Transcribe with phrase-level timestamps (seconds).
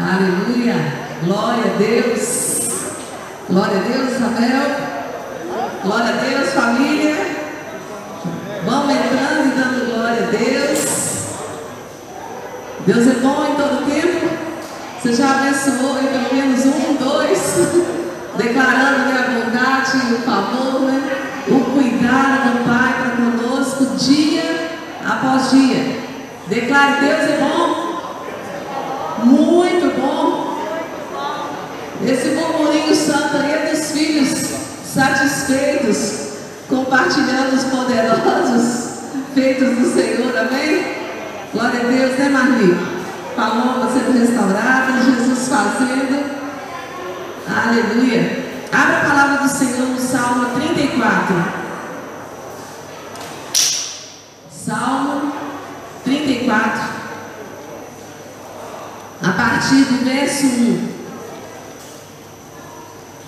[0.00, 0.76] Aleluia.
[1.22, 2.70] Glória a Deus.
[3.50, 4.90] Glória a Deus, Isabel.
[5.84, 7.16] Glória a Deus, família.
[8.64, 11.00] Vamos entrando e dando glória a Deus.
[12.86, 14.30] Deus é bom em todo tempo.
[14.98, 17.54] Você já abençoou em pelo menos um, dois,
[18.38, 21.10] declarando a bondade o favor, né?
[21.46, 26.00] o cuidado do Pai para conosco dia após dia.
[26.46, 27.90] Declare, Deus é bom.
[29.24, 29.89] Muito.
[32.06, 34.30] Esse murmurinho santo aí é dos filhos
[34.84, 36.30] satisfeitos,
[36.68, 38.90] compartilhando os poderosos
[39.34, 41.00] feitos do Senhor, amém?
[41.52, 42.76] Glória a Deus, né, Marli?
[43.36, 46.40] Paloma sendo restaurada, Jesus fazendo.
[47.46, 48.50] Aleluia.
[48.72, 51.34] Abra a palavra do Senhor no Salmo 34.
[54.50, 55.32] Salmo
[56.04, 56.82] 34.
[59.22, 60.89] A partir do verso 1.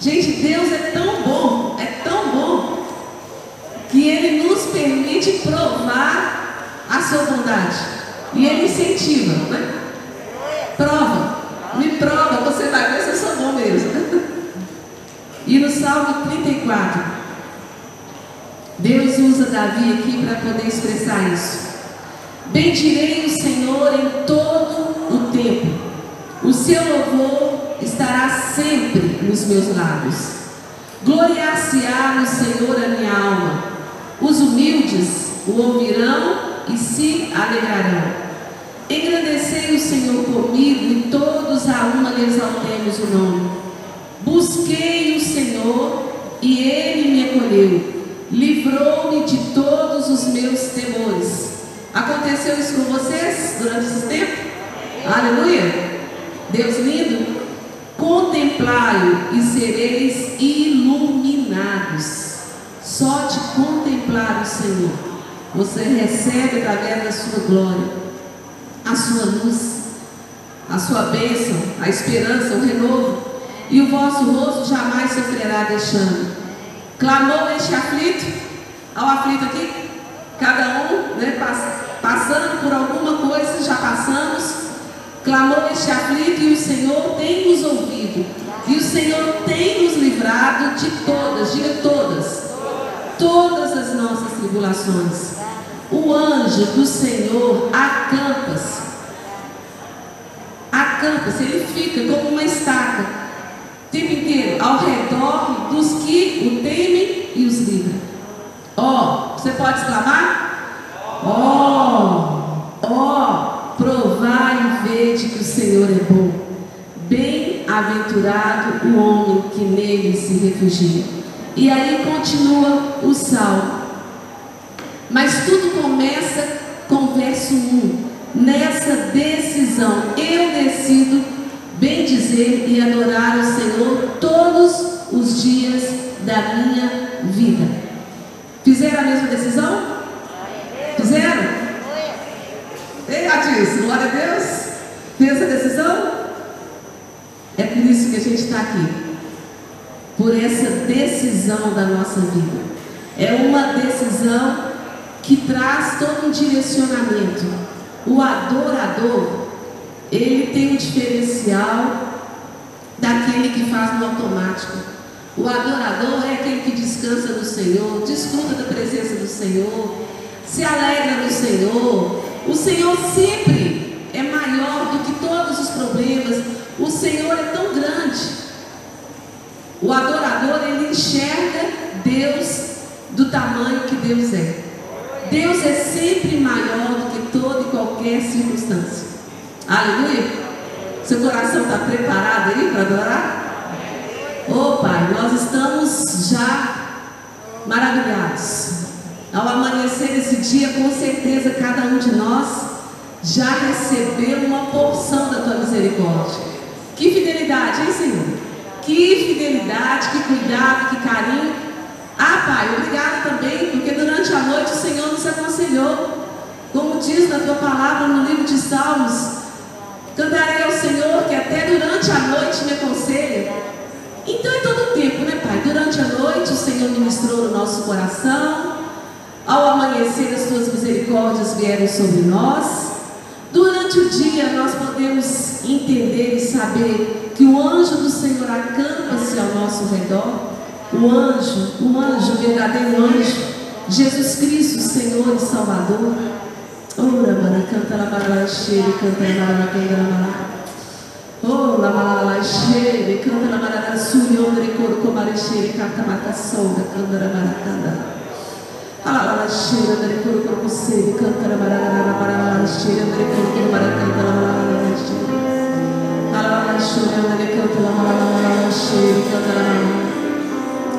[0.02, 2.86] Gente, Deus é tão bom, é tão bom,
[3.88, 7.76] que Ele nos permite provar a sua bondade.
[8.34, 9.74] E Ele incentiva, né?
[10.76, 11.36] Prova,
[11.76, 13.92] me prova, você vai ver se eu sou bom mesmo.
[15.46, 17.00] E no Salmo 34,
[18.78, 21.68] Deus usa Davi aqui para poder expressar isso.
[22.46, 25.78] Bendirei o Senhor em todo o tempo.
[26.42, 30.16] O seu louvor estará sempre nos meus lábios.
[31.04, 33.64] Gloriar-se-á no Senhor a minha alma.
[34.20, 36.36] Os humildes o ouvirão
[36.68, 38.22] e se alegrarão.
[38.88, 43.50] Engrandecei o Senhor comigo e todos a uma lhe exaltemos o nome.
[44.20, 47.92] Busquei o Senhor e ele me acolheu.
[48.30, 51.52] Livrou-me de todos os meus temores.
[51.92, 54.32] Aconteceu isso com vocês durante esse tempo?
[55.04, 55.92] Aleluia!
[56.50, 57.41] Deus lindo,
[58.02, 62.32] contemplai-o e sereis iluminados.
[62.82, 64.90] Só de contemplar o Senhor,
[65.54, 67.88] você recebe através da sua glória,
[68.84, 69.82] a sua luz,
[70.68, 73.22] a sua bênção, a esperança, o renovo,
[73.70, 76.42] e o vosso rosto jamais sofrerá deixando.
[76.98, 78.26] Clamou este aflito,
[78.96, 79.88] ao aflito aqui,
[80.40, 81.38] cada um né,
[82.02, 84.71] passando por alguma coisa, já passamos
[85.24, 88.26] Clamou este aflito e o Senhor tem nos ouvido.
[88.66, 92.50] E o Senhor tem nos livrado de todas, diga todas,
[93.18, 95.36] todas as nossas tribulações.
[95.90, 98.82] O anjo do Senhor acampa-se.
[100.72, 107.30] Acampa-se, ele fica como uma estaca, o tempo inteiro, ao redor dos que o temem
[107.36, 107.94] e os livra.
[108.76, 111.20] Ó, oh, você pode exclamar?
[111.24, 111.28] Ó,
[112.82, 113.18] oh, ó.
[113.18, 113.21] Oh
[115.12, 116.30] e vede que o Senhor é bom.
[117.08, 121.04] Bem-aventurado o homem que nele se refugia.
[121.54, 123.82] E aí continua o salmo.
[125.10, 128.12] Mas tudo começa com o verso 1.
[128.34, 131.22] Nessa decisão, eu decido
[131.78, 135.82] bem dizer e adorar o Senhor todos os dias
[136.24, 137.68] da minha vida.
[138.64, 139.82] Fizeram a mesma decisão?
[140.96, 141.42] Fizeram?
[143.08, 144.62] Ei, Atis, glória a Deus.
[145.42, 146.12] Fez a decisão?
[147.58, 148.86] É por isso que a gente está aqui.
[150.16, 152.62] Por essa decisão da nossa vida.
[153.18, 154.72] É uma decisão
[155.22, 157.44] que traz todo um direcionamento.
[158.06, 159.46] O adorador,
[160.12, 162.20] ele tem um diferencial
[162.98, 164.78] daquele que faz no automático.
[165.36, 169.96] O adorador é aquele que descansa no Senhor, desfruta da presença do Senhor,
[170.46, 176.42] se alegra no Senhor, o Senhor sempre é maior do que todos os problemas.
[176.78, 178.42] O Senhor é tão grande.
[179.80, 181.70] O adorador, ele enxerga
[182.04, 182.72] Deus
[183.10, 184.64] do tamanho que Deus é.
[185.30, 189.08] Deus é sempre maior do que toda e qualquer circunstância.
[189.66, 190.42] Aleluia.
[191.04, 193.42] Seu coração está preparado aí para adorar?
[194.48, 197.00] Oh Pai, nós estamos já
[197.66, 198.82] maravilhados
[199.32, 202.72] ao amanhecer desse dia, com certeza cada um de nós
[203.22, 206.52] já recebeu uma porção da tua misericórdia.
[206.96, 208.24] Que fidelidade, hein, Senhor?
[208.82, 211.54] Que fidelidade, que cuidado, que carinho.
[212.18, 216.18] Ah, Pai, obrigado também, porque durante a noite o Senhor nos aconselhou.
[216.72, 219.42] Como diz na tua palavra no livro de Salmos,
[220.16, 223.52] cantarei ao Senhor que até durante a noite me aconselha.
[224.26, 225.60] Então é todo o tempo, né, Pai?
[225.64, 228.82] Durante a noite o Senhor ministrou no nosso coração,
[229.46, 232.91] ao amanhecer, as tuas misericórdias vieram sobre nós.
[233.92, 239.54] Durante o dia nós podemos entender e saber que o anjo do Senhor acampa-se ao
[239.54, 240.50] nosso redor,
[240.94, 243.36] o anjo, o anjo, o verdadeiro anjo,
[243.90, 246.14] Jesus Cristo, Senhor e Salvador.
[246.96, 250.52] Ora, mara, canta la cheire, canta la mara, canta la mara.
[251.42, 257.18] Oh, la mara, la cheire, canta la ondre, coro, comare, cheire, canta mata, solda, canta
[257.18, 258.21] la mara, canta.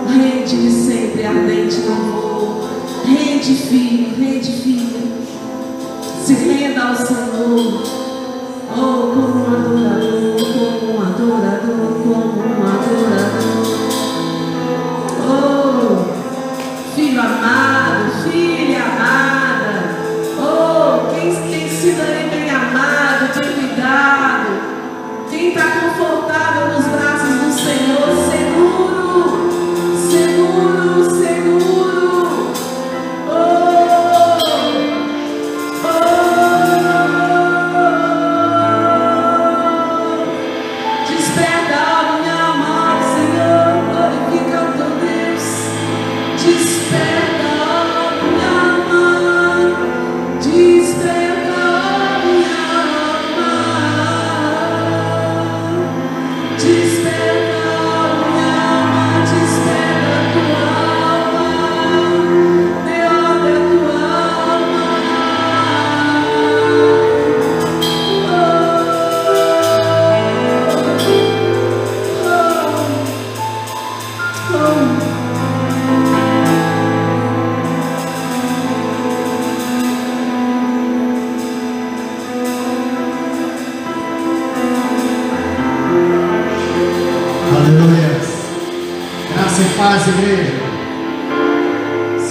[0.08, 2.70] Rende-me sempre ardente louvor.
[3.06, 5.24] Rende, filho, rende, filho.
[6.24, 7.84] Se renda ao Senhor.
[8.76, 13.13] Oh, como um adorador, como um adorador, como um adorador.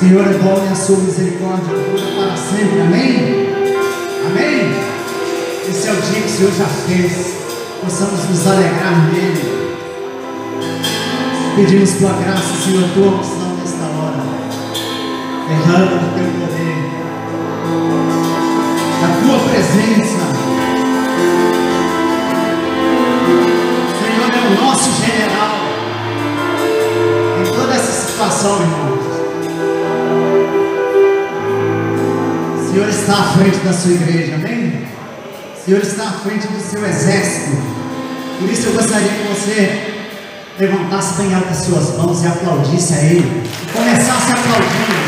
[0.03, 1.77] Senhor é bom e a sua misericórdia
[2.17, 2.81] para sempre.
[2.81, 3.47] Amém?
[4.27, 4.75] Amém?
[5.69, 7.37] Esse é o dia que o Senhor já fez.
[7.85, 9.77] Possamos nos alegrar nele.
[11.55, 14.25] Pedimos tua graça, Senhor, tua unção nesta hora.
[15.49, 16.79] Derrama o teu poder.
[19.05, 20.23] A tua presença.
[24.03, 25.59] Senhor é o nosso general
[27.41, 28.92] em toda essa situação, irmãos.
[33.03, 34.87] Está à frente da sua igreja, amém?
[35.57, 37.57] O Senhor está à frente do seu exército.
[38.39, 39.95] Por isso eu gostaria que você
[40.59, 43.43] levantasse bem alto as suas mãos e aplaudisse a Ele.
[43.63, 45.02] E começasse a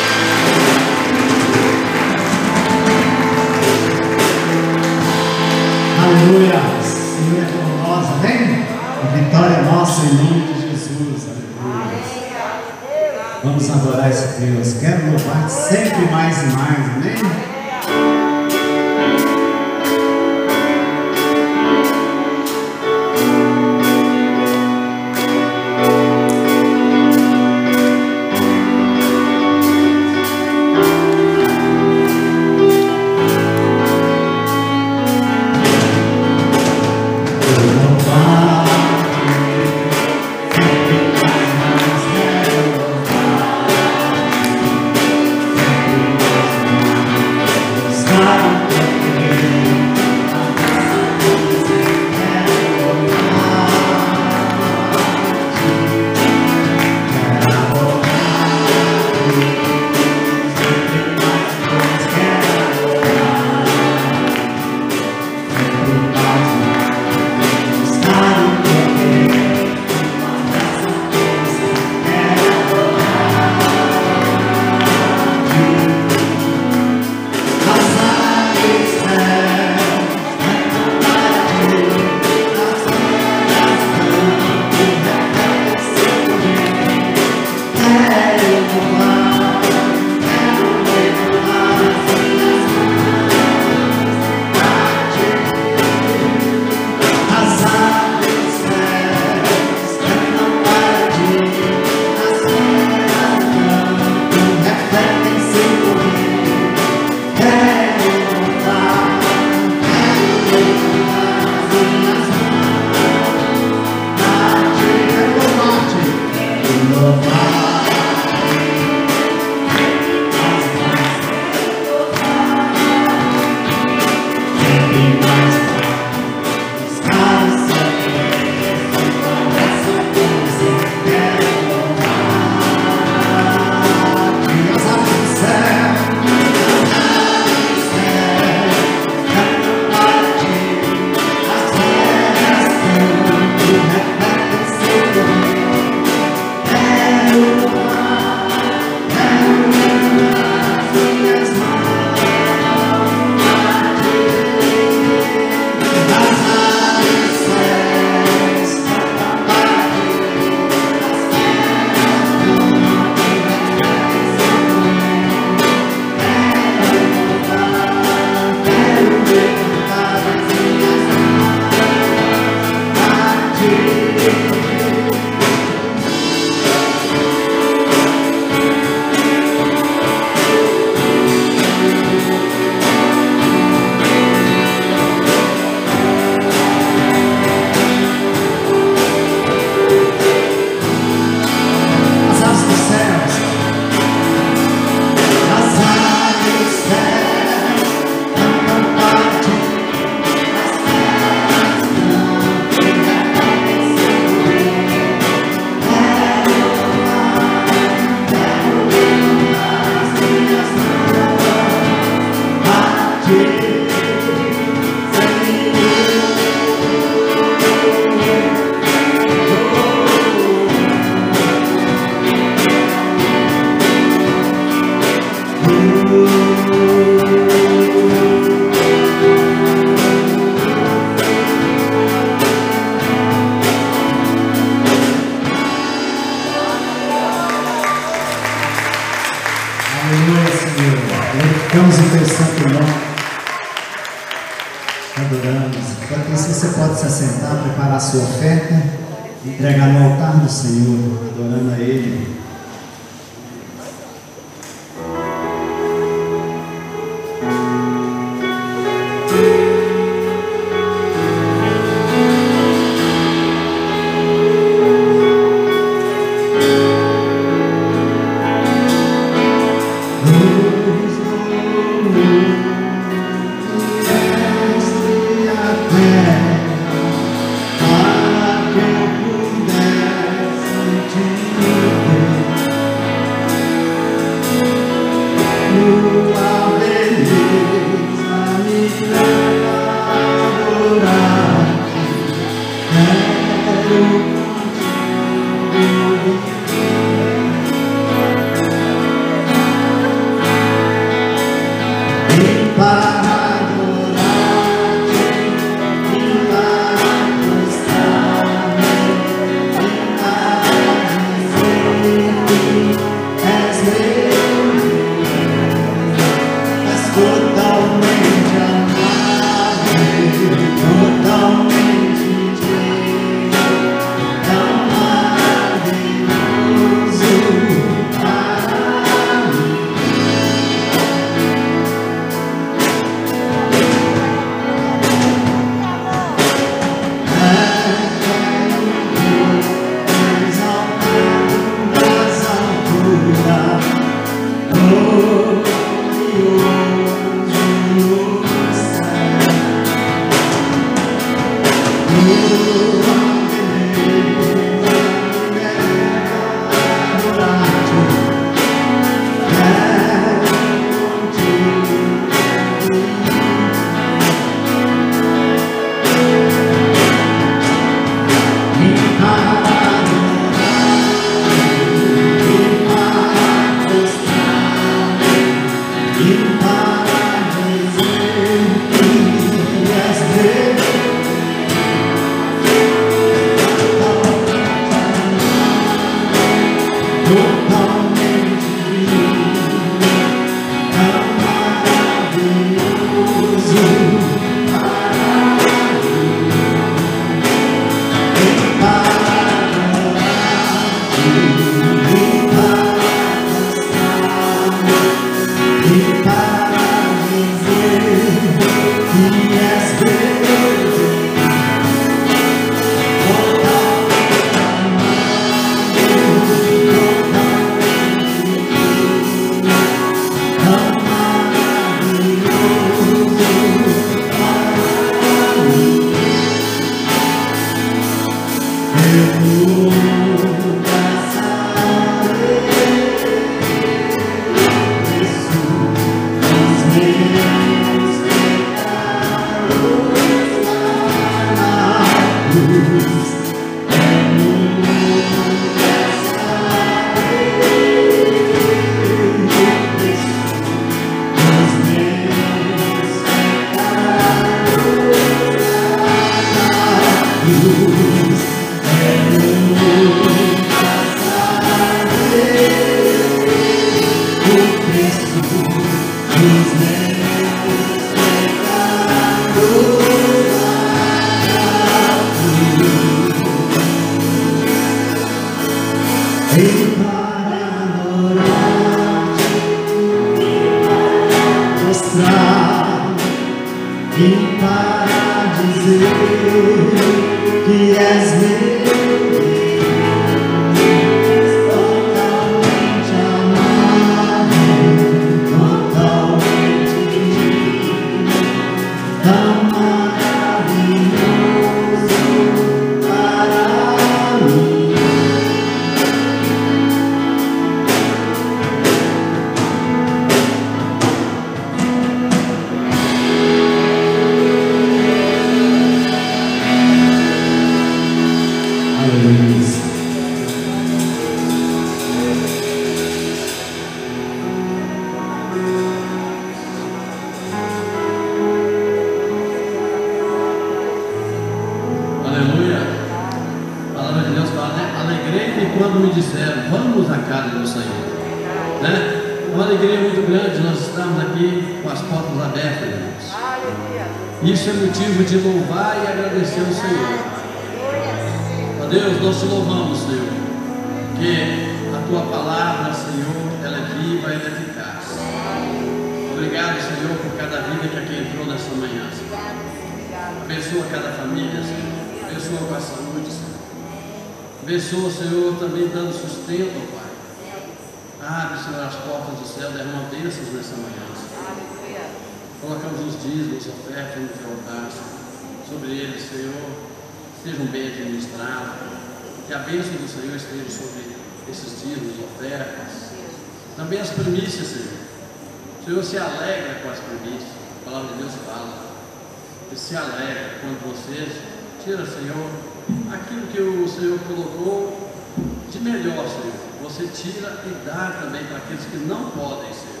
[599.24, 600.00] não podem ser.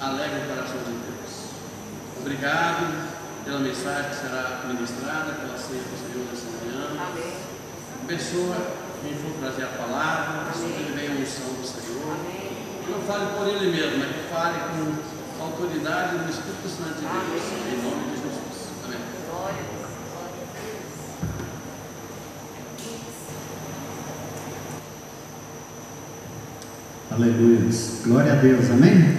[0.00, 1.32] Alegra o coração de Deus.
[2.20, 3.08] Obrigado
[3.44, 6.84] pela mensagem que será ministrada, pela ceia do Senhor nessa manhã.
[8.02, 8.56] Abençoa
[9.00, 12.16] quem for trazer a palavra, que ele venha a unção do Senhor.
[12.84, 17.06] Que não fale por ele mesmo, mas que fale com autoridade do Espírito Santo de
[17.06, 17.44] Deus.
[17.72, 18.68] Em nome de Jesus.
[18.84, 19.00] Amém.
[27.16, 27.60] Aleluia.
[28.02, 29.16] Glória a Deus, amém?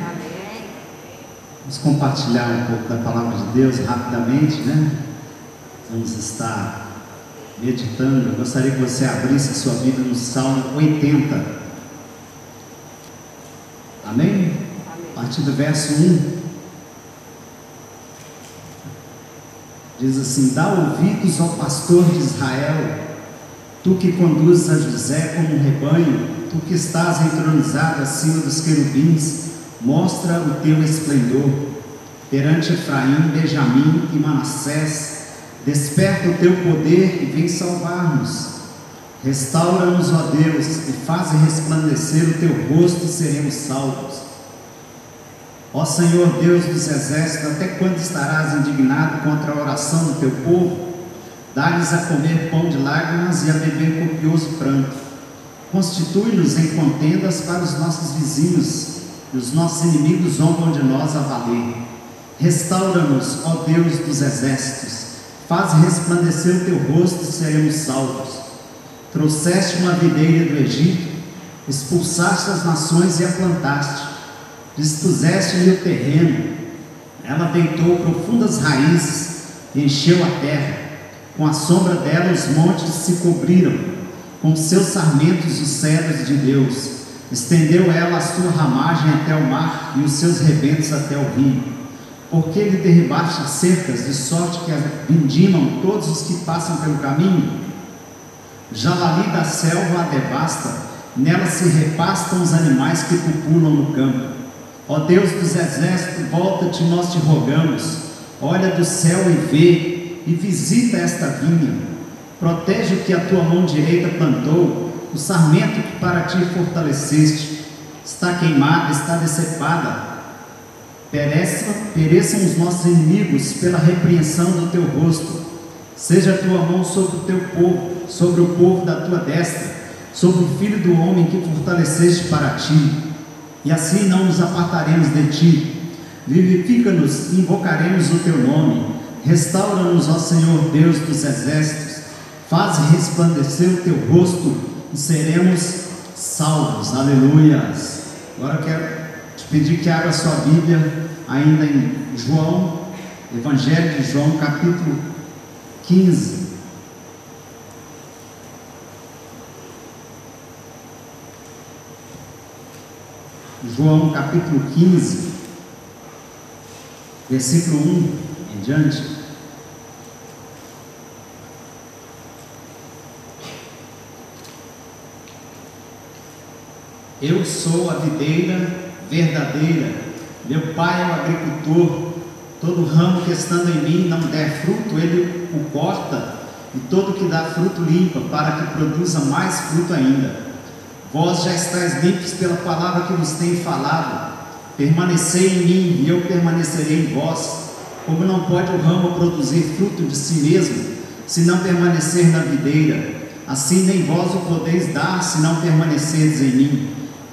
[1.61, 4.91] Vamos compartilhar um pouco da palavra de Deus rapidamente, né?
[5.89, 6.87] Vamos estar
[7.57, 8.31] meditando.
[8.31, 11.41] Eu gostaria que você abrisse a sua Bíblia no Salmo 80.
[14.05, 14.57] Amém?
[15.15, 16.35] A partir do verso 1.
[20.01, 23.05] Diz assim: Dá ouvidos ao pastor de Israel,
[23.81, 29.45] tu que conduzes a José como um rebanho, tu que estás entronizado acima dos querubins,
[29.81, 31.49] mostra o teu esplendor.
[32.29, 35.25] Perante Efraim, Benjamim e Manassés,
[35.65, 38.55] desperta o teu poder e vem salvar-nos.
[39.23, 44.21] Restaura-nos, ó Deus, e faz resplandecer o teu rosto e seremos salvos.
[45.73, 50.93] Ó Senhor Deus dos exércitos, até quando estarás indignado contra a oração do teu povo?
[51.53, 55.04] Dá-lhes a comer pão de lágrimas e a beber copioso pranto.
[55.75, 58.95] Constitui-nos em contendas para os nossos vizinhos,
[59.33, 61.75] e os nossos inimigos zombam de nós a valer.
[62.39, 65.07] Restaura-nos, ó Deus dos exércitos,
[65.49, 68.35] faz resplandecer o teu rosto e seremos salvos.
[69.11, 71.11] Trouxeste uma videira do Egito,
[71.67, 74.07] expulsaste as nações e a plantaste,
[74.77, 76.55] dispuseste-lhe o terreno,
[77.21, 79.39] ela deitou profundas raízes
[79.75, 80.77] e encheu a terra,
[81.35, 84.04] com a sombra dela os montes se cobriram,
[84.45, 86.89] com seus sarmentos os cedros de Deus,
[87.31, 91.63] estendeu ela a sua ramagem até o mar e os seus rebentos até o rio.
[92.29, 97.59] Porque lhe derribaste as cercas, de sorte que vindimam todos os que passam pelo caminho?
[98.71, 100.77] Jalali da selva a devasta,
[101.17, 104.27] nela se repastam os animais que pupulam no campo.
[104.87, 107.97] Ó Deus dos exércitos, volta-te, nós te rogamos.
[108.39, 111.94] Olha do céu e vê, e visita esta vinha.
[112.39, 117.65] Protege o que a tua mão direita plantou, o sarmento que para ti fortaleceste.
[118.03, 120.15] Está queimada, está decepada.
[121.11, 125.45] Pereçam, pereçam os nossos inimigos pela repreensão do teu rosto.
[125.95, 129.73] Seja a tua mão sobre o teu povo, sobre o povo da tua destra,
[130.13, 133.13] sobre o filho do homem que fortaleceste para ti.
[133.63, 135.75] E assim não nos apartaremos de ti.
[136.27, 138.95] Vivifica-nos invocaremos o teu nome.
[139.23, 141.84] Restaura-nos, ó Senhor Deus dos exércitos.
[142.55, 144.55] Faz resplandecer o teu rosto
[144.93, 145.59] e seremos
[146.15, 146.95] salvos.
[146.95, 148.03] Aleluias.
[148.37, 152.85] Agora eu quero te pedir que abra sua Bíblia ainda em João,
[153.35, 154.97] Evangelho de João, capítulo
[155.83, 156.45] 15.
[163.75, 165.29] João capítulo 15,
[167.29, 168.19] versículo 1
[168.55, 169.14] em diante.
[177.21, 178.69] Eu sou a videira
[179.09, 179.89] verdadeira,
[180.49, 182.13] meu pai é o agricultor.
[182.59, 186.35] Todo ramo que estando em mim não der fruto, ele o corta,
[186.73, 190.45] e todo que dá fruto limpa, para que produza mais fruto ainda.
[191.13, 194.33] Vós já estáis limpos pela palavra que vos tenho falado.
[194.75, 197.69] Permanecei em mim e eu permanecerei em vós.
[198.05, 203.13] Como não pode o ramo produzir fruto de si mesmo, se não permanecer na videira,
[203.47, 207.04] assim nem vós o podeis dar, se não permanecerdes em mim.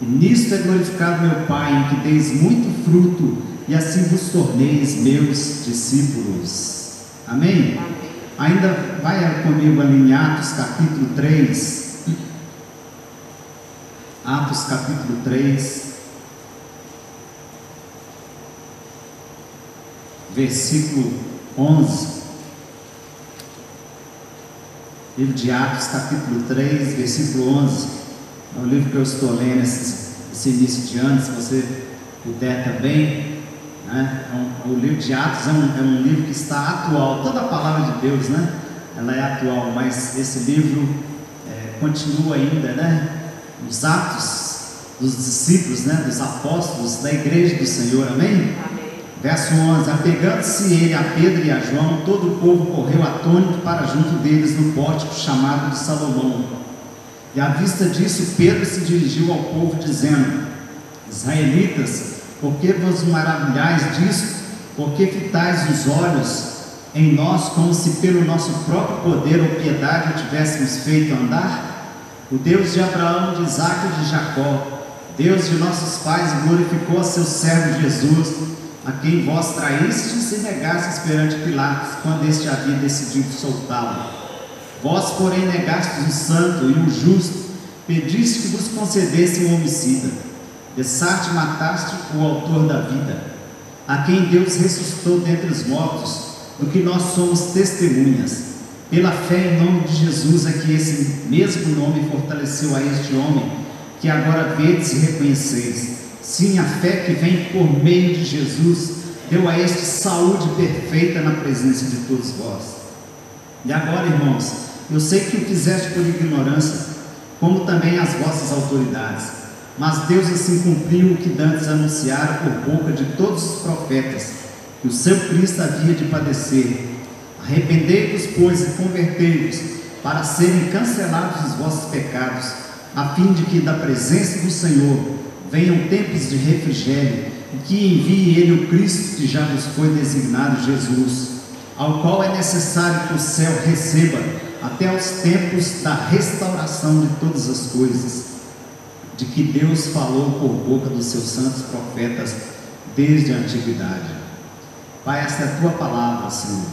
[0.00, 4.96] E nisto é glorificado meu Pai, em que deis muito fruto, e assim vos torneis
[4.96, 6.78] meus discípulos.
[7.26, 7.76] Amém?
[7.76, 7.98] Amém.
[8.38, 11.88] Ainda vai comigo ali em Atos capítulo 3.
[14.24, 15.88] Atos capítulo 3.
[20.36, 21.12] Versículo
[21.58, 22.18] 11.
[25.18, 27.97] Livro de Atos capítulo 3, versículo 11.
[28.58, 31.64] É um livro que eu estou lendo esse, esse início de ano, se você
[32.24, 33.38] puder também.
[33.86, 34.24] Né?
[34.32, 37.38] É um, o livro de Atos é um, é um, livro que está atual, toda
[37.38, 38.52] a palavra de Deus, né?
[38.96, 40.88] Ela é atual, mas esse livro
[41.48, 43.30] é, continua ainda, né?
[43.68, 44.58] Os Atos
[45.00, 46.02] dos discípulos, né?
[46.04, 48.56] Dos apóstolos da igreja do Senhor, amém?
[48.68, 48.90] amém.
[49.22, 53.86] Verso 11: Apegando-se ele a Pedro e a João, todo o povo correu atônito para
[53.86, 56.57] junto deles no pórtico chamado de Salomão
[57.34, 60.46] e à vista disso, Pedro se dirigiu ao povo, dizendo:
[61.10, 64.38] Israelitas, por que vos maravilhais disso?
[64.76, 66.58] Por que fitais os olhos
[66.94, 71.68] em nós, como se pelo nosso próprio poder ou piedade o tivéssemos feito andar?
[72.30, 74.82] O Deus de Abraão, de Isaac e de Jacó,
[75.16, 78.34] Deus de nossos pais, glorificou a seu servo Jesus,
[78.86, 84.17] a quem vós traístes e negastes perante Pilatos, quando este havia decidido soltá-lo.
[84.82, 87.48] Vós, porém, negastes o santo e o justo,
[87.86, 90.08] pediste que vos concedesse um homicida.
[90.76, 93.20] Dessarte mataste o autor da vida,
[93.88, 96.28] a quem Deus ressuscitou dentre os mortos,
[96.60, 98.44] do que nós somos testemunhas.
[98.90, 103.50] Pela fé em nome de Jesus é que esse mesmo nome fortaleceu a este homem,
[104.00, 105.98] que agora vedes e reconheceis.
[106.22, 108.90] Sim, a fé que vem por meio de Jesus
[109.30, 112.62] deu a este saúde perfeita na presença de todos vós.
[113.64, 116.86] E agora, irmãos, eu sei que o fizeste por ignorância,
[117.38, 119.26] como também as vossas autoridades.
[119.78, 124.32] Mas Deus assim cumpriu o que dantes anunciara por boca de todos os profetas,
[124.80, 126.86] que o seu Cristo havia de padecer.
[127.44, 129.60] Arrependei-vos, pois, e convertei-vos,
[130.02, 132.46] para serem cancelados os vossos pecados,
[132.96, 134.98] a fim de que da presença do Senhor
[135.52, 140.64] venham tempos de refrigério, e que envie Ele o Cristo que já nos foi designado,
[140.64, 141.28] Jesus,
[141.76, 144.18] ao qual é necessário que o céu receba
[144.62, 148.24] até os tempos da restauração de todas as coisas,
[149.16, 152.34] de que Deus falou por boca dos seus santos profetas
[152.96, 154.16] desde a antiguidade.
[155.04, 156.66] Pai, esta é a tua palavra, Senhor.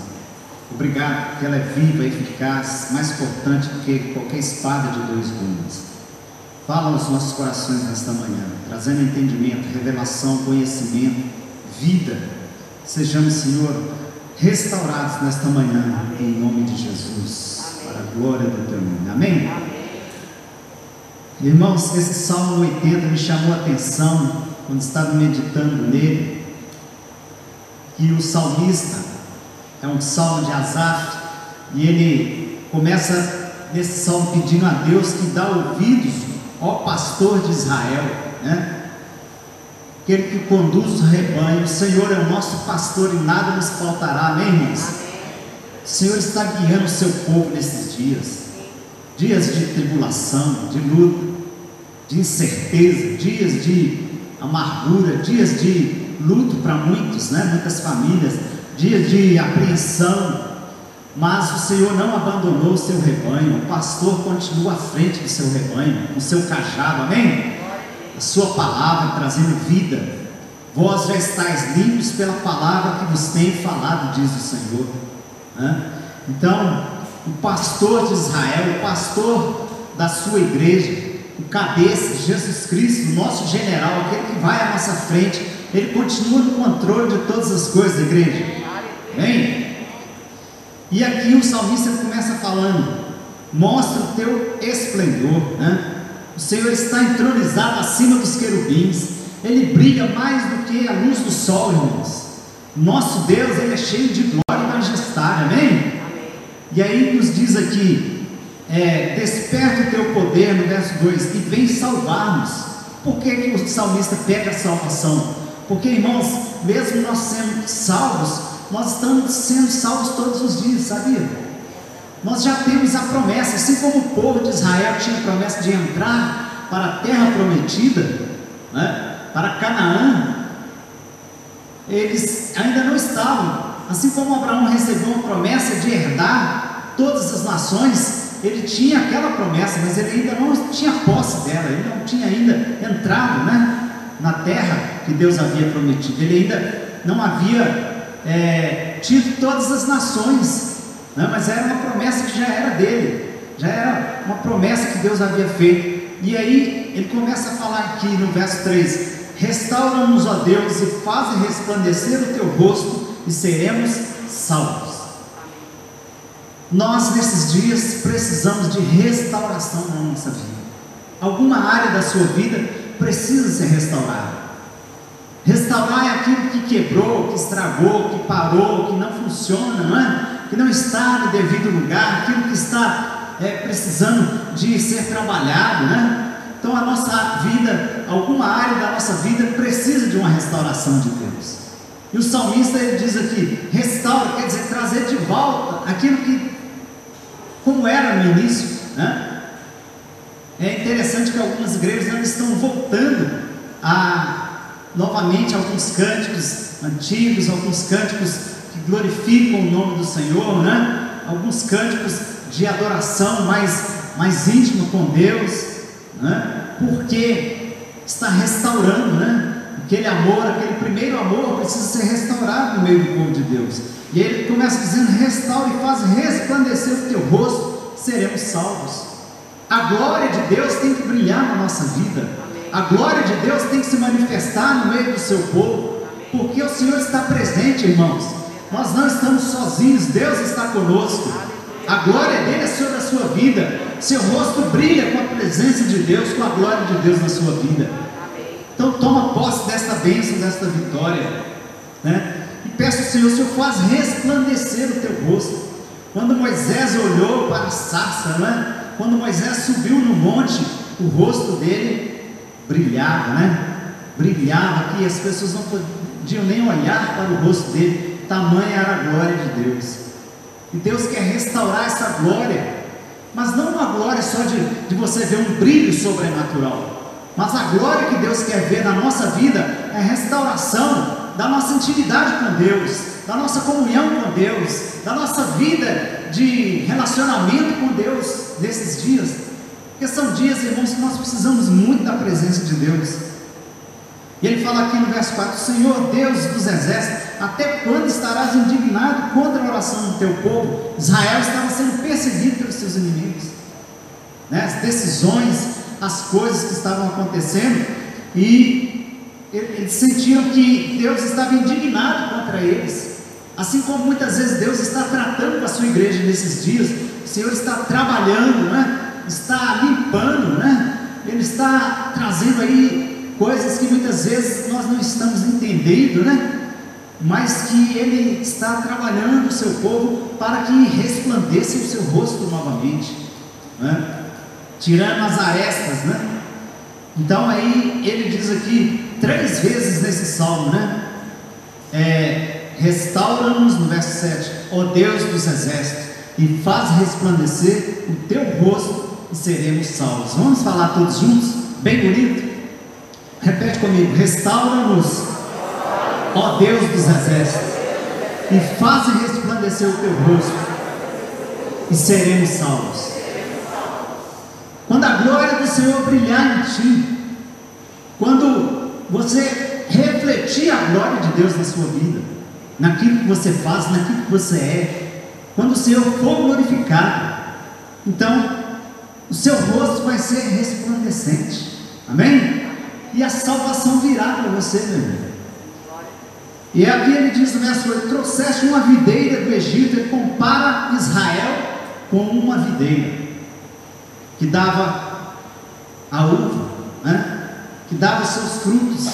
[0.72, 5.84] Obrigado porque ela é viva, eficaz, mais cortante do que qualquer espada de dois gumes.
[6.68, 11.24] Fala aos nossos corações nesta manhã, trazendo entendimento, revelação, conhecimento,
[11.80, 12.18] vida.
[12.84, 13.76] Sejamos, Senhor,
[14.38, 17.55] restaurados nesta manhã, em nome de Jesus
[17.96, 19.10] para a glória do teu nome.
[19.10, 19.50] Amém?
[21.42, 26.46] Irmãos, esse Salmo 80 me chamou a atenção quando estava meditando nele,
[27.96, 28.98] que o salmista
[29.82, 31.18] é um salmo de Asaf,
[31.74, 36.14] e ele começa nesse salmo pedindo a Deus que dá ouvidos,
[36.60, 38.04] ó pastor de Israel,
[38.44, 38.72] né?
[40.04, 44.28] Aquele que conduz o rebanho, o Senhor é o nosso pastor e nada nos faltará,
[44.28, 45.05] amém, irmãos?
[45.86, 48.46] O Senhor está guiando o seu povo nesses dias
[49.18, 51.26] dias de tribulação, de luta,
[52.10, 54.06] de incerteza, dias de
[54.42, 57.46] amargura, dias de luto para muitos, né?
[57.46, 58.34] muitas famílias,
[58.78, 60.56] dias de apreensão,
[61.16, 65.50] Mas o Senhor não abandonou o seu rebanho, o pastor continua à frente do seu
[65.50, 67.56] rebanho, com o seu cajado, amém?
[68.18, 70.26] A sua palavra trazendo vida.
[70.76, 74.88] Vós já estáis limpos pela palavra que vos tem falado, diz o Senhor.
[76.28, 76.88] Então,
[77.28, 84.02] o pastor de Israel, o pastor da sua igreja, o cabeça, Jesus Cristo, nosso general,
[84.02, 88.02] aquele que vai à nossa frente, ele continua no controle de todas as coisas da
[88.04, 88.46] igreja.
[89.14, 89.78] Amém?
[90.92, 93.06] E aqui o salmista começa falando:
[93.52, 96.04] mostra o teu esplendor, né?
[96.38, 99.10] O Senhor está entronizado acima dos querubins,
[99.44, 102.26] ele brilha mais do que a luz do sol, irmãos.
[102.76, 104.45] Nosso Deus, ele é cheio de glória
[104.88, 106.02] e majestade, amém?
[106.72, 108.28] E aí nos diz aqui:
[108.70, 112.76] é, desperta o teu poder, no verso 2, e vem salvar-nos.
[113.04, 115.36] Por que, que o salmista pede a salvação?
[115.68, 116.28] Porque, irmãos,
[116.64, 121.28] mesmo nós sendo salvos, nós estamos sendo salvos todos os dias, sabia?
[122.24, 125.72] Nós já temos a promessa, assim como o povo de Israel tinha a promessa de
[125.72, 128.02] entrar para a terra prometida,
[128.74, 129.18] né?
[129.32, 130.36] para Canaã,
[131.88, 133.65] eles ainda não estavam.
[133.90, 139.80] Assim como Abraão recebeu uma promessa de herdar todas as nações, ele tinha aquela promessa,
[139.84, 145.02] mas ele ainda não tinha posse dela, ele não tinha ainda entrado né, na terra
[145.06, 150.78] que Deus havia prometido, ele ainda não havia é, tido todas as nações,
[151.16, 151.28] né?
[151.30, 155.48] mas era uma promessa que já era dele, já era uma promessa que Deus havia
[155.48, 155.96] feito.
[156.22, 161.40] E aí ele começa a falar aqui no verso 3: Restaura-nos, ó Deus, e faz
[161.42, 163.92] resplandecer o teu rosto, e seremos
[164.28, 164.96] salvos.
[166.72, 170.56] Nós nesses dias precisamos de restauração na nossa vida.
[171.22, 172.58] Alguma área da sua vida
[172.98, 174.46] precisa ser restaurada.
[175.46, 180.48] Restaurar é aquilo que quebrou, que estragou, que parou, que não funciona, não é?
[180.50, 186.36] Que não está no devido lugar, aquilo que está é, precisando de ser trabalhado, né?
[186.60, 191.65] Então a nossa vida, alguma área da nossa vida precisa de uma restauração de Deus.
[192.16, 196.50] E o salmista ele diz aqui: restaura, quer dizer, trazer de volta aquilo que,
[197.66, 199.42] como era no início, né?
[200.58, 203.44] É interessante que algumas igrejas estão voltando
[203.84, 204.60] a
[204.96, 208.36] novamente alguns cânticos antigos, alguns cânticos
[208.72, 211.20] que glorificam o nome do Senhor, né?
[211.28, 212.18] Alguns cânticos
[212.50, 215.66] de adoração mais, mais íntimo com Deus,
[216.22, 216.76] né?
[216.80, 217.74] Porque
[218.06, 219.55] está restaurando, né?
[219.86, 223.82] Aquele amor, aquele primeiro amor precisa ser restaurado no meio do povo de Deus.
[224.12, 229.04] E ele começa dizendo: restaura e faz resplandecer o teu rosto, seremos salvos.
[229.70, 232.28] A glória de Deus tem que brilhar na nossa vida.
[232.74, 236.00] A glória de Deus tem que se manifestar no meio do seu povo,
[236.32, 238.26] porque o Senhor está presente, irmãos.
[238.72, 241.32] Nós não estamos sozinhos, Deus está conosco.
[241.88, 243.80] A glória dele é sobre a sua vida.
[244.00, 247.52] Seu rosto brilha com a presença de Deus, com a glória de Deus na sua
[247.62, 248.15] vida.
[248.76, 251.44] Então toma posse desta bênção, desta vitória,
[252.04, 252.46] né?
[252.66, 255.66] E peço ao Senhor, Senhor faz resplandecer o teu rosto.
[256.14, 258.84] Quando Moisés olhou para a sarça, né?
[258.98, 260.62] Quando Moisés subiu no monte,
[261.00, 262.36] o rosto dele
[262.68, 263.94] brilhava, né?
[264.18, 269.04] Brilhava que as pessoas não podiam nem olhar para o rosto dele, tamanha era a
[269.04, 269.96] glória de Deus.
[270.74, 272.76] E Deus quer restaurar essa glória,
[273.34, 276.95] mas não uma glória só de, de você ver um brilho sobrenatural,
[277.38, 279.60] mas a glória que Deus quer ver na nossa vida
[279.94, 285.44] é a restauração da nossa intimidade com Deus, da nossa comunhão com Deus, da nossa
[285.58, 289.30] vida de relacionamento com Deus nesses dias.
[289.92, 293.16] Porque são dias, irmãos, que nós precisamos muito da presença de Deus.
[294.42, 299.34] E ele fala aqui no verso 4: Senhor Deus dos exércitos, até quando estarás indignado
[299.34, 300.96] contra a oração do teu povo?
[300.98, 303.46] Israel estava sendo perseguido pelos seus inimigos.
[304.50, 304.64] Né?
[304.64, 307.86] As decisões, as coisas que estavam acontecendo,
[308.36, 309.20] e
[309.54, 313.16] eles sentiam que Deus estava indignado contra eles.
[313.58, 316.90] Assim como muitas vezes Deus está tratando com a sua igreja nesses dias,
[317.24, 319.06] o Senhor está trabalhando, né?
[319.28, 321.22] está limpando, né?
[321.28, 326.72] Ele está trazendo aí coisas que muitas vezes nós não estamos entendendo, né?
[327.22, 333.16] Mas que Ele está trabalhando o seu povo para que resplandeça o seu rosto novamente,
[333.80, 334.15] né?
[334.80, 336.42] Tirando as arestas, né?
[337.18, 341.04] Então aí ele diz aqui três vezes nesse salmo, né?
[341.94, 346.06] É, Restaura-nos no verso 7, ó Deus dos exércitos,
[346.38, 350.34] e faz resplandecer o teu rosto e seremos salvos.
[350.34, 351.52] Vamos falar todos juntos?
[351.82, 352.44] Bem bonito?
[353.42, 355.24] Repete comigo: restaura-nos,
[356.36, 357.76] ó Deus dos exércitos,
[358.52, 360.54] e faz resplandecer o teu rosto,
[361.90, 363.15] e seremos salvos.
[364.88, 367.18] Quando a glória do Senhor brilhar em ti,
[368.20, 372.22] quando você refletir a glória de Deus na sua vida,
[372.80, 375.24] naquilo que você faz, naquilo que você é,
[375.56, 377.36] quando o Senhor for glorificado,
[378.06, 378.66] então
[379.30, 382.66] o seu rosto vai ser resplandecente, amém?
[383.14, 385.36] E a salvação virá para você, meu irmão.
[386.76, 391.80] E aqui ele diz no verso 8: trouxeste uma videira do Egito, ele compara Israel
[392.12, 393.25] com uma videira
[394.38, 395.34] que dava
[396.12, 396.70] a uva,
[397.04, 397.50] né?
[397.88, 399.10] que dava seus frutos.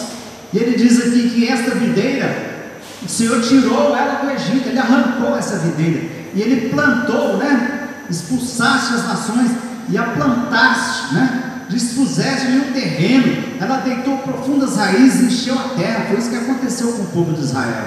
[0.54, 2.70] E ele diz aqui que esta videira,
[3.04, 7.90] o Senhor tirou ela do Egito, ele arrancou essa videira e ele plantou, né?
[8.10, 9.52] Expulsaste as nações
[9.90, 11.44] e a plantaste, né?
[11.70, 16.06] Dispuseste em um terreno, ela deitou profundas raízes e encheu a terra.
[16.10, 17.86] Foi isso que aconteceu com o povo de Israel.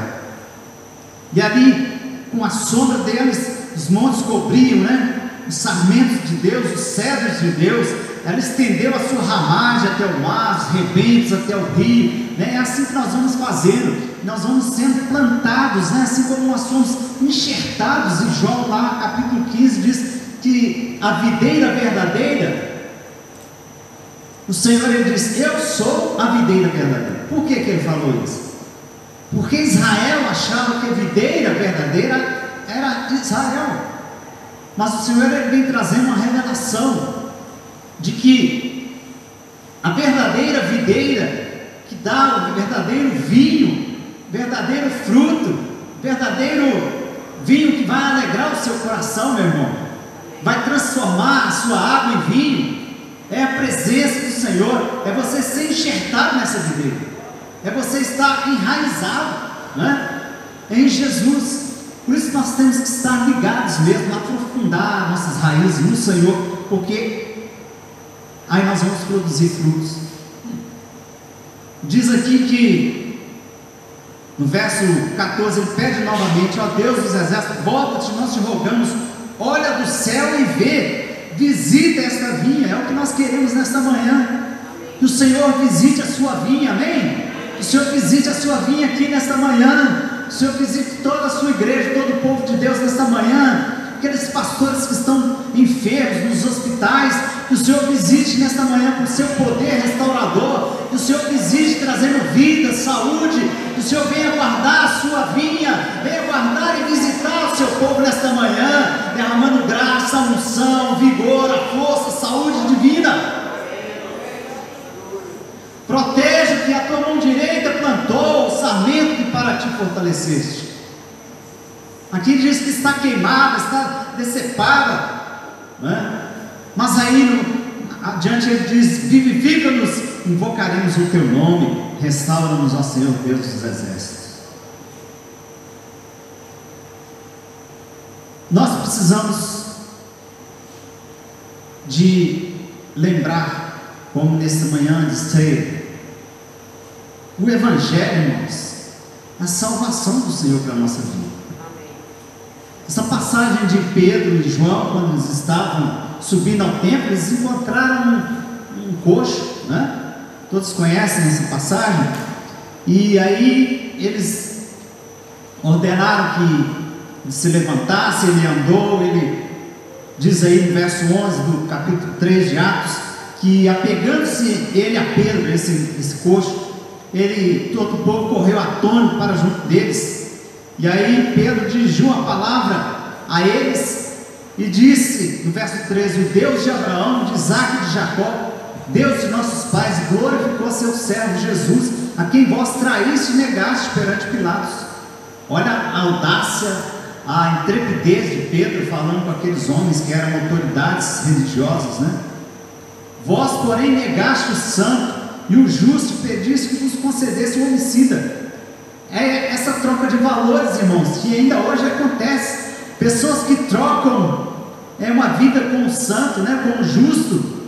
[1.35, 5.14] E ali, com a sombra deles, os montes cobriam, né?
[5.47, 7.89] Os sarmentos de Deus, os cedros de Deus,
[8.25, 12.55] ela estendeu a sua ramagem até o mar, os rebentos até o rio, né?
[12.55, 16.03] é assim que nós vamos fazendo, nós vamos sendo plantados, né?
[16.03, 22.73] assim como nós somos enxertados, e João lá, capítulo 15, diz que a videira verdadeira,
[24.49, 28.55] o Senhor ele diz, eu sou a videira verdadeira, por que, que ele falou isso?
[29.35, 33.94] Porque Israel achava que a videira verdadeira era Israel,
[34.77, 37.25] mas o Senhor ele vem trazendo uma revelação,
[38.01, 39.01] de que
[39.83, 41.45] a verdadeira videira
[41.89, 43.99] que dá o verdadeiro vinho,
[44.31, 45.59] verdadeiro fruto,
[46.03, 47.05] verdadeiro
[47.45, 49.69] vinho que vai alegrar o seu coração, meu irmão,
[50.43, 52.85] vai transformar a sua água em vinho,
[53.31, 56.97] é a presença do Senhor, é você ser enxertado nessa videira,
[57.65, 60.21] é você estar enraizado né?
[60.71, 61.65] em Jesus.
[62.05, 64.15] Por isso nós temos que estar ligados mesmo,
[64.65, 67.49] aprofundar nossas raízes no Senhor, porque
[68.49, 69.97] aí nós vamos produzir frutos.
[71.83, 73.21] Diz aqui que,
[74.39, 74.85] no verso
[75.17, 78.89] 14, ele pede novamente: Ó Deus dos exércitos, volta-te, nós te rogamos,
[79.39, 84.41] olha do céu e vê, visita esta vinha, é o que nós queremos nesta manhã.
[84.99, 87.27] Que o Senhor visite a sua vinha, amém?
[87.57, 90.11] Que o Senhor visite a sua vinha aqui nesta manhã.
[90.29, 93.84] Que o Senhor visite toda a sua igreja, todo o povo de Deus nesta manhã
[94.05, 97.15] aqueles pastores que estão enfermos nos hospitais,
[97.49, 101.81] que o Senhor visite nesta manhã com o seu poder restaurador, que o Senhor visite
[101.81, 103.41] trazendo vida, saúde,
[103.75, 108.01] que o Senhor venha guardar a sua vinha, venha guardar e visitar o seu povo
[108.03, 113.45] nesta manhã, derramando graça, unção, vigor, a força, saúde divina.
[115.87, 120.64] Proteja que a tua mão direita plantou o sarmento que para ti fortaleceste.
[122.13, 125.15] Aqui diz que está queimada, está decepada.
[125.81, 126.31] Né?
[126.77, 133.41] Mas aí no, adiante ele diz: Vivifica-nos, invocaremos o teu nome, restaura-nos, ó Senhor Deus
[133.41, 134.25] dos exércitos.
[138.51, 139.65] Nós precisamos
[141.89, 142.55] de
[142.95, 143.81] lembrar,
[144.13, 145.85] como nesta manhã de ceia,
[147.39, 148.75] o Evangelho, irmãos,
[149.41, 151.44] a salvação do Senhor para a nossa vida.
[152.87, 158.13] Essa passagem de Pedro e João, quando eles estavam subindo ao templo, eles encontraram
[158.79, 160.15] um, um coxo, né?
[160.51, 162.13] Todos conhecem essa passagem.
[162.87, 164.75] E aí eles
[165.63, 166.35] ordenaram
[167.25, 169.45] que se levantasse, ele andou, ele
[170.19, 172.97] diz aí no verso 11 do capítulo 3 de Atos,
[173.41, 176.73] que apegando-se ele a Pedro, esse, esse coxo,
[177.13, 180.24] ele, todo o povo correu atônito para junto deles,
[180.79, 182.95] e aí Pedro dirigiu a palavra
[183.29, 184.05] a eles
[184.59, 188.53] e disse, no verso 13: O Deus de Abraão, de Isaac e de Jacó,
[188.89, 194.27] Deus de nossos pais, glorificou seu servo Jesus, a quem vós traíste e negaste perante
[194.27, 194.75] Pilatos.
[195.49, 196.69] Olha a audácia,
[197.27, 202.19] a intrepidez de Pedro falando com aqueles homens que eram autoridades religiosas, né?
[203.25, 205.15] Vós, porém, negaste o santo
[205.49, 208.44] e o justo, pediste que vos concedesse o homicida.
[209.15, 212.75] É essa troca de valores, irmãos, que ainda hoje acontece.
[212.99, 214.53] Pessoas que trocam
[214.99, 217.63] é uma vida com o santo, né, com o justo,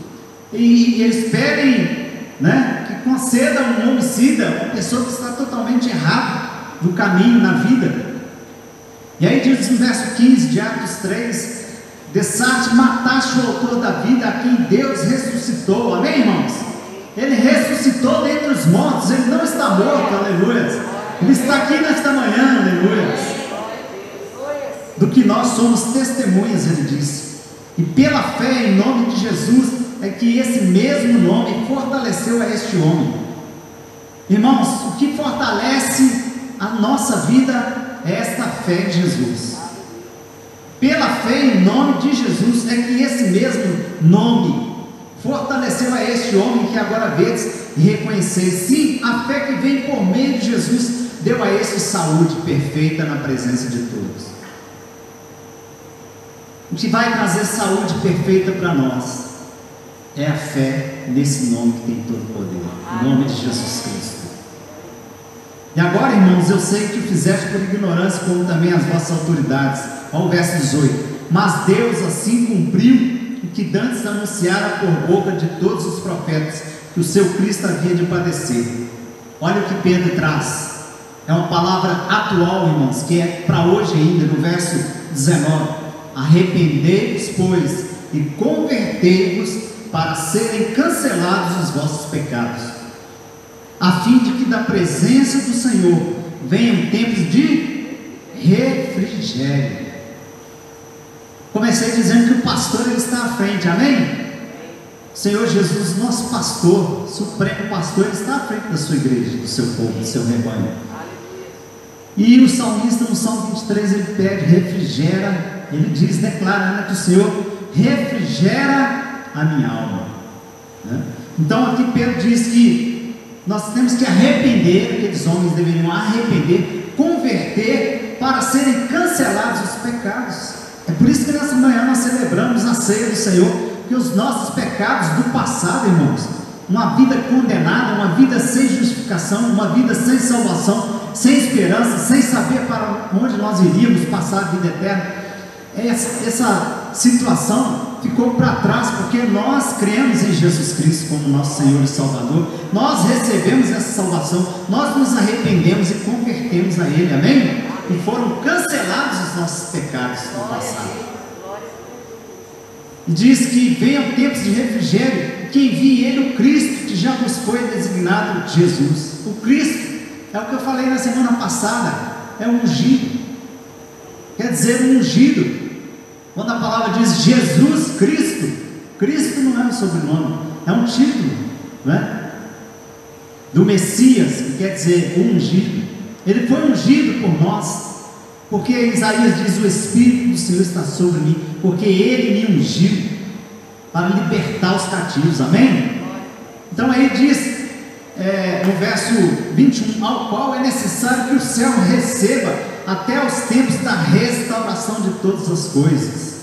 [0.53, 6.49] e, e eles pedem né, que conceda um homicida, uma pessoa que está totalmente errada
[6.83, 7.95] no caminho, na vida.
[9.21, 11.67] E aí diz no verso 15 de Atos 3:
[12.13, 15.95] Dessarte, mataste o autor da vida, a quem Deus ressuscitou.
[15.95, 16.53] Amém, irmãos?
[17.17, 20.96] Ele ressuscitou dentre os mortos, ele não está morto, aleluia.
[21.23, 23.37] Ele está aqui nesta manhã, aleluia.
[24.99, 27.37] do que nós somos testemunhas, ele disse.
[27.79, 29.69] E pela fé em nome de Jesus
[30.03, 33.15] é que esse mesmo nome fortaleceu a este homem.
[34.29, 36.25] Irmãos, o que fortalece
[36.59, 39.57] a nossa vida é esta fé em Jesus.
[40.81, 44.77] Pela fé em nome de Jesus é que esse mesmo nome
[45.23, 48.51] fortaleceu a este homem que agora vês e reconhecer.
[48.51, 53.17] Sim, a fé que vem por meio de Jesus deu a este saúde perfeita na
[53.17, 54.27] presença de todos.
[56.71, 59.25] O que vai trazer saúde perfeita para nós
[60.17, 62.63] é a fé nesse nome que tem todo o poder,
[63.01, 64.27] o nome de Jesus Cristo.
[65.75, 69.83] E agora, irmãos, eu sei que o fizeste por ignorância, como também as vossas autoridades.
[70.13, 71.17] Olha o verso 18.
[71.29, 76.63] Mas Deus assim cumpriu o que dantes anunciara por boca de todos os profetas,
[76.95, 78.65] que o seu Cristo havia de padecer.
[79.41, 80.76] Olha o que Pedro traz.
[81.27, 84.77] É uma palavra atual, irmãos, que é para hoje ainda, no verso
[85.13, 92.63] 19 Arrependei-vos, pois, e convertei-vos para serem cancelados os vossos pecados,
[93.79, 96.15] a fim de que da presença do Senhor
[96.49, 97.99] venham tempos de
[98.35, 99.87] refrigério.
[101.53, 104.27] Comecei dizendo que o pastor ele está à frente, amém?
[105.13, 109.67] Senhor Jesus, nosso pastor, supremo pastor, ele está à frente da sua igreja, do seu
[109.69, 110.86] povo, do seu rebanho.
[112.17, 116.97] E o salmista no Salmo 23 ele pede, refrigera ele diz, declara né, que o
[116.97, 120.03] Senhor refrigera a minha alma.
[120.85, 121.03] Né?
[121.39, 128.41] Então aqui Pedro diz que nós temos que arrepender, aqueles homens deveriam arrepender, converter para
[128.41, 130.55] serem cancelados os pecados.
[130.89, 133.51] É por isso que nessa manhã nós celebramos a ceia do Senhor,
[133.89, 136.29] que os nossos pecados do passado, irmãos,
[136.69, 142.67] uma vida condenada, uma vida sem justificação, uma vida sem salvação, sem esperança, sem saber
[142.67, 145.15] para onde nós iríamos passar a vida eterna,
[145.75, 151.83] essa, essa situação ficou para trás porque nós cremos em Jesus Cristo como nosso Senhor
[151.83, 157.65] e Salvador, nós recebemos essa salvação, nós nos arrependemos e convertemos a Ele, amém?
[157.91, 161.07] E foram cancelados os nossos pecados no passado.
[163.09, 167.39] E diz que venham tempos de refrigério, que envie Ele o Cristo, que já nos
[167.39, 169.21] foi designado Jesus.
[169.27, 169.96] O Cristo
[170.37, 171.93] é o que eu falei na semana passada,
[172.39, 173.17] é ungido.
[174.37, 175.67] Quer dizer, ungido
[176.35, 178.47] quando a palavra diz Jesus Cristo,
[178.99, 181.31] Cristo não é um sobrenome, é um título,
[181.87, 182.33] né?
[183.55, 185.87] Do Messias, que quer dizer ungido.
[186.27, 188.05] Ele foi ungido por nós,
[188.51, 193.09] porque Isaías diz: O Espírito do Senhor está sobre mim, porque Ele me ungiu
[193.91, 196.03] para libertar os cativos, amém?
[196.71, 197.56] Então aí diz
[198.19, 199.15] é, no verso
[199.55, 202.55] 21, ao qual é necessário que o céu receba
[202.87, 206.37] até os tempos da restauração de todas as coisas,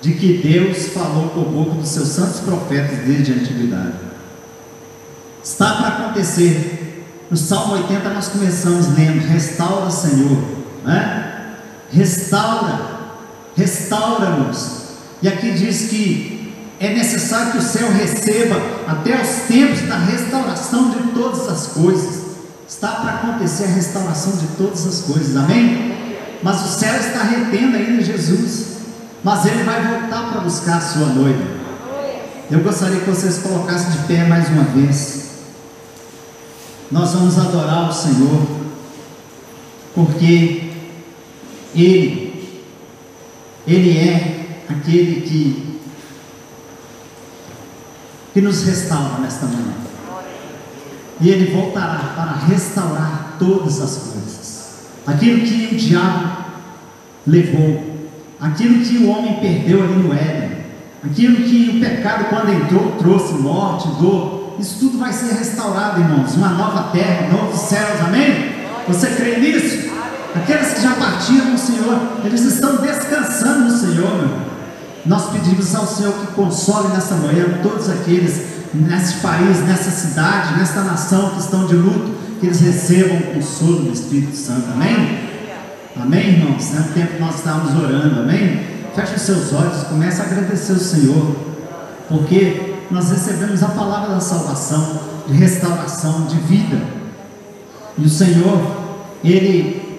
[0.00, 4.08] de que Deus falou por boca dos seus santos profetas desde a antiguidade.
[5.42, 7.04] Está para acontecer.
[7.30, 10.38] No Salmo 80 nós começamos lendo: Restaura, Senhor,
[10.84, 11.56] né?
[11.90, 12.80] Restaura,
[13.56, 14.78] restaura-nos.
[15.20, 16.37] E aqui diz que
[16.80, 18.56] é necessário que o céu receba
[18.86, 22.28] até os tempos da restauração de todas as coisas.
[22.68, 25.96] Está para acontecer a restauração de todas as coisas, amém?
[26.42, 28.76] Mas o céu está retendo ainda Jesus,
[29.24, 31.58] mas ele vai voltar para buscar a sua noiva.
[32.50, 35.28] Eu gostaria que vocês colocassem de pé mais uma vez.
[36.90, 38.46] Nós vamos adorar o Senhor,
[39.94, 40.70] porque
[41.74, 42.56] Ele,
[43.66, 45.67] Ele é aquele que,
[48.38, 49.74] que nos restaura nesta manhã
[51.20, 54.74] e ele voltará para restaurar todas as coisas.
[55.04, 56.44] Aquilo que o diabo
[57.26, 57.82] levou,
[58.40, 60.58] aquilo que o homem perdeu ali no Éden,
[61.04, 66.36] aquilo que o pecado, quando entrou, trouxe morte, dor, isso tudo vai ser restaurado, irmãos.
[66.36, 68.52] Uma nova terra, novos céus, amém?
[68.86, 69.90] Você crê nisso?
[70.36, 74.47] Aqueles que já partiram no Senhor, eles estão descansando no Senhor, meu.
[75.08, 78.42] Nós pedimos ao Senhor que console nessa manhã todos aqueles
[78.74, 83.84] nesse país, nessa cidade, nessa nação que estão de luto, que eles recebam o consolo
[83.84, 85.18] do Espírito Santo, amém?
[85.96, 86.74] Amém, irmãos?
[86.76, 88.60] É o tempo que nós estávamos orando, amém?
[88.94, 91.36] Feche os seus olhos, comece a agradecer o Senhor,
[92.06, 96.82] porque nós recebemos a palavra da salvação, de restauração, de vida,
[97.96, 98.60] e o Senhor,
[99.24, 99.98] Ele,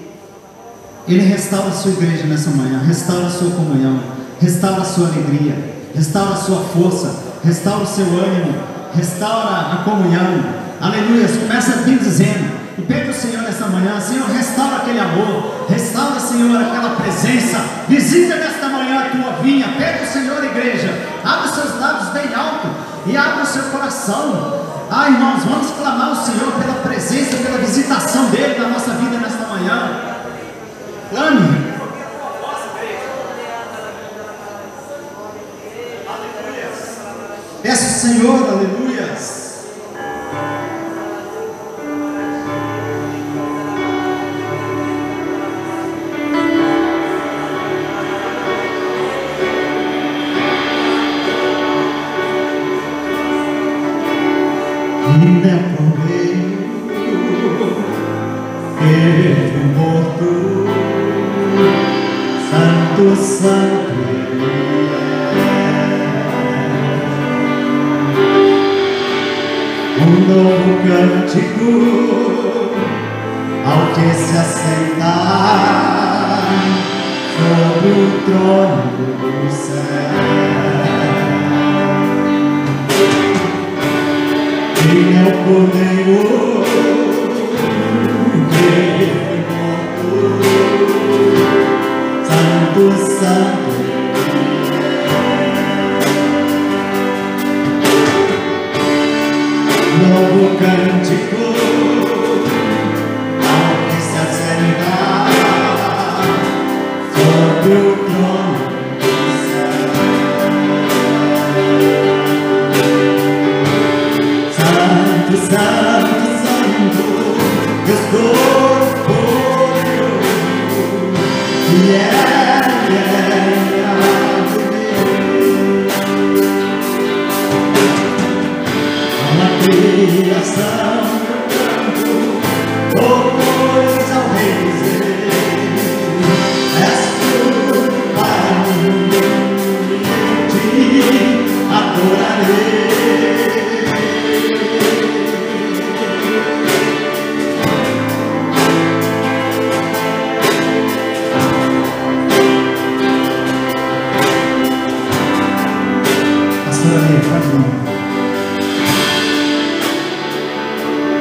[1.08, 5.56] Ele restaura a sua igreja nessa manhã, restaura a sua comunhão, restaura a sua alegria,
[5.96, 8.56] restaura a sua força, restaura o seu ânimo,
[8.96, 10.60] restaura a comunhão.
[10.82, 11.28] Aleluia.
[11.28, 16.56] Começa aqui dizendo: E pede ao Senhor nessa manhã, Senhor, restaura aquele amor, restaura, Senhor,
[16.58, 17.62] aquela presença.
[17.88, 20.90] Visita nesta manhã a tua vinha, pede ao Senhor, igreja,
[21.24, 22.68] abre os seus lábios bem alto
[23.06, 24.70] e abre o seu coração.
[24.92, 29.46] Ah, irmãos, vamos clamar ao Senhor pela presença, pela visitação dele na nossa vida nesta
[29.46, 30.10] manhã.
[31.12, 31.70] Clame.
[37.62, 38.99] Peça ao Senhor, aleluias.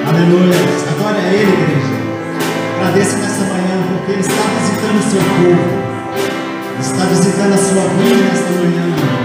[0.08, 0.58] Aleluia.
[0.90, 1.98] Adore a Ele, igreja.
[2.80, 5.66] Agradeça nessa manhã, porque Ele está visitando o seu povo.
[6.72, 9.17] Ele está visitando a sua vida nesta manhã.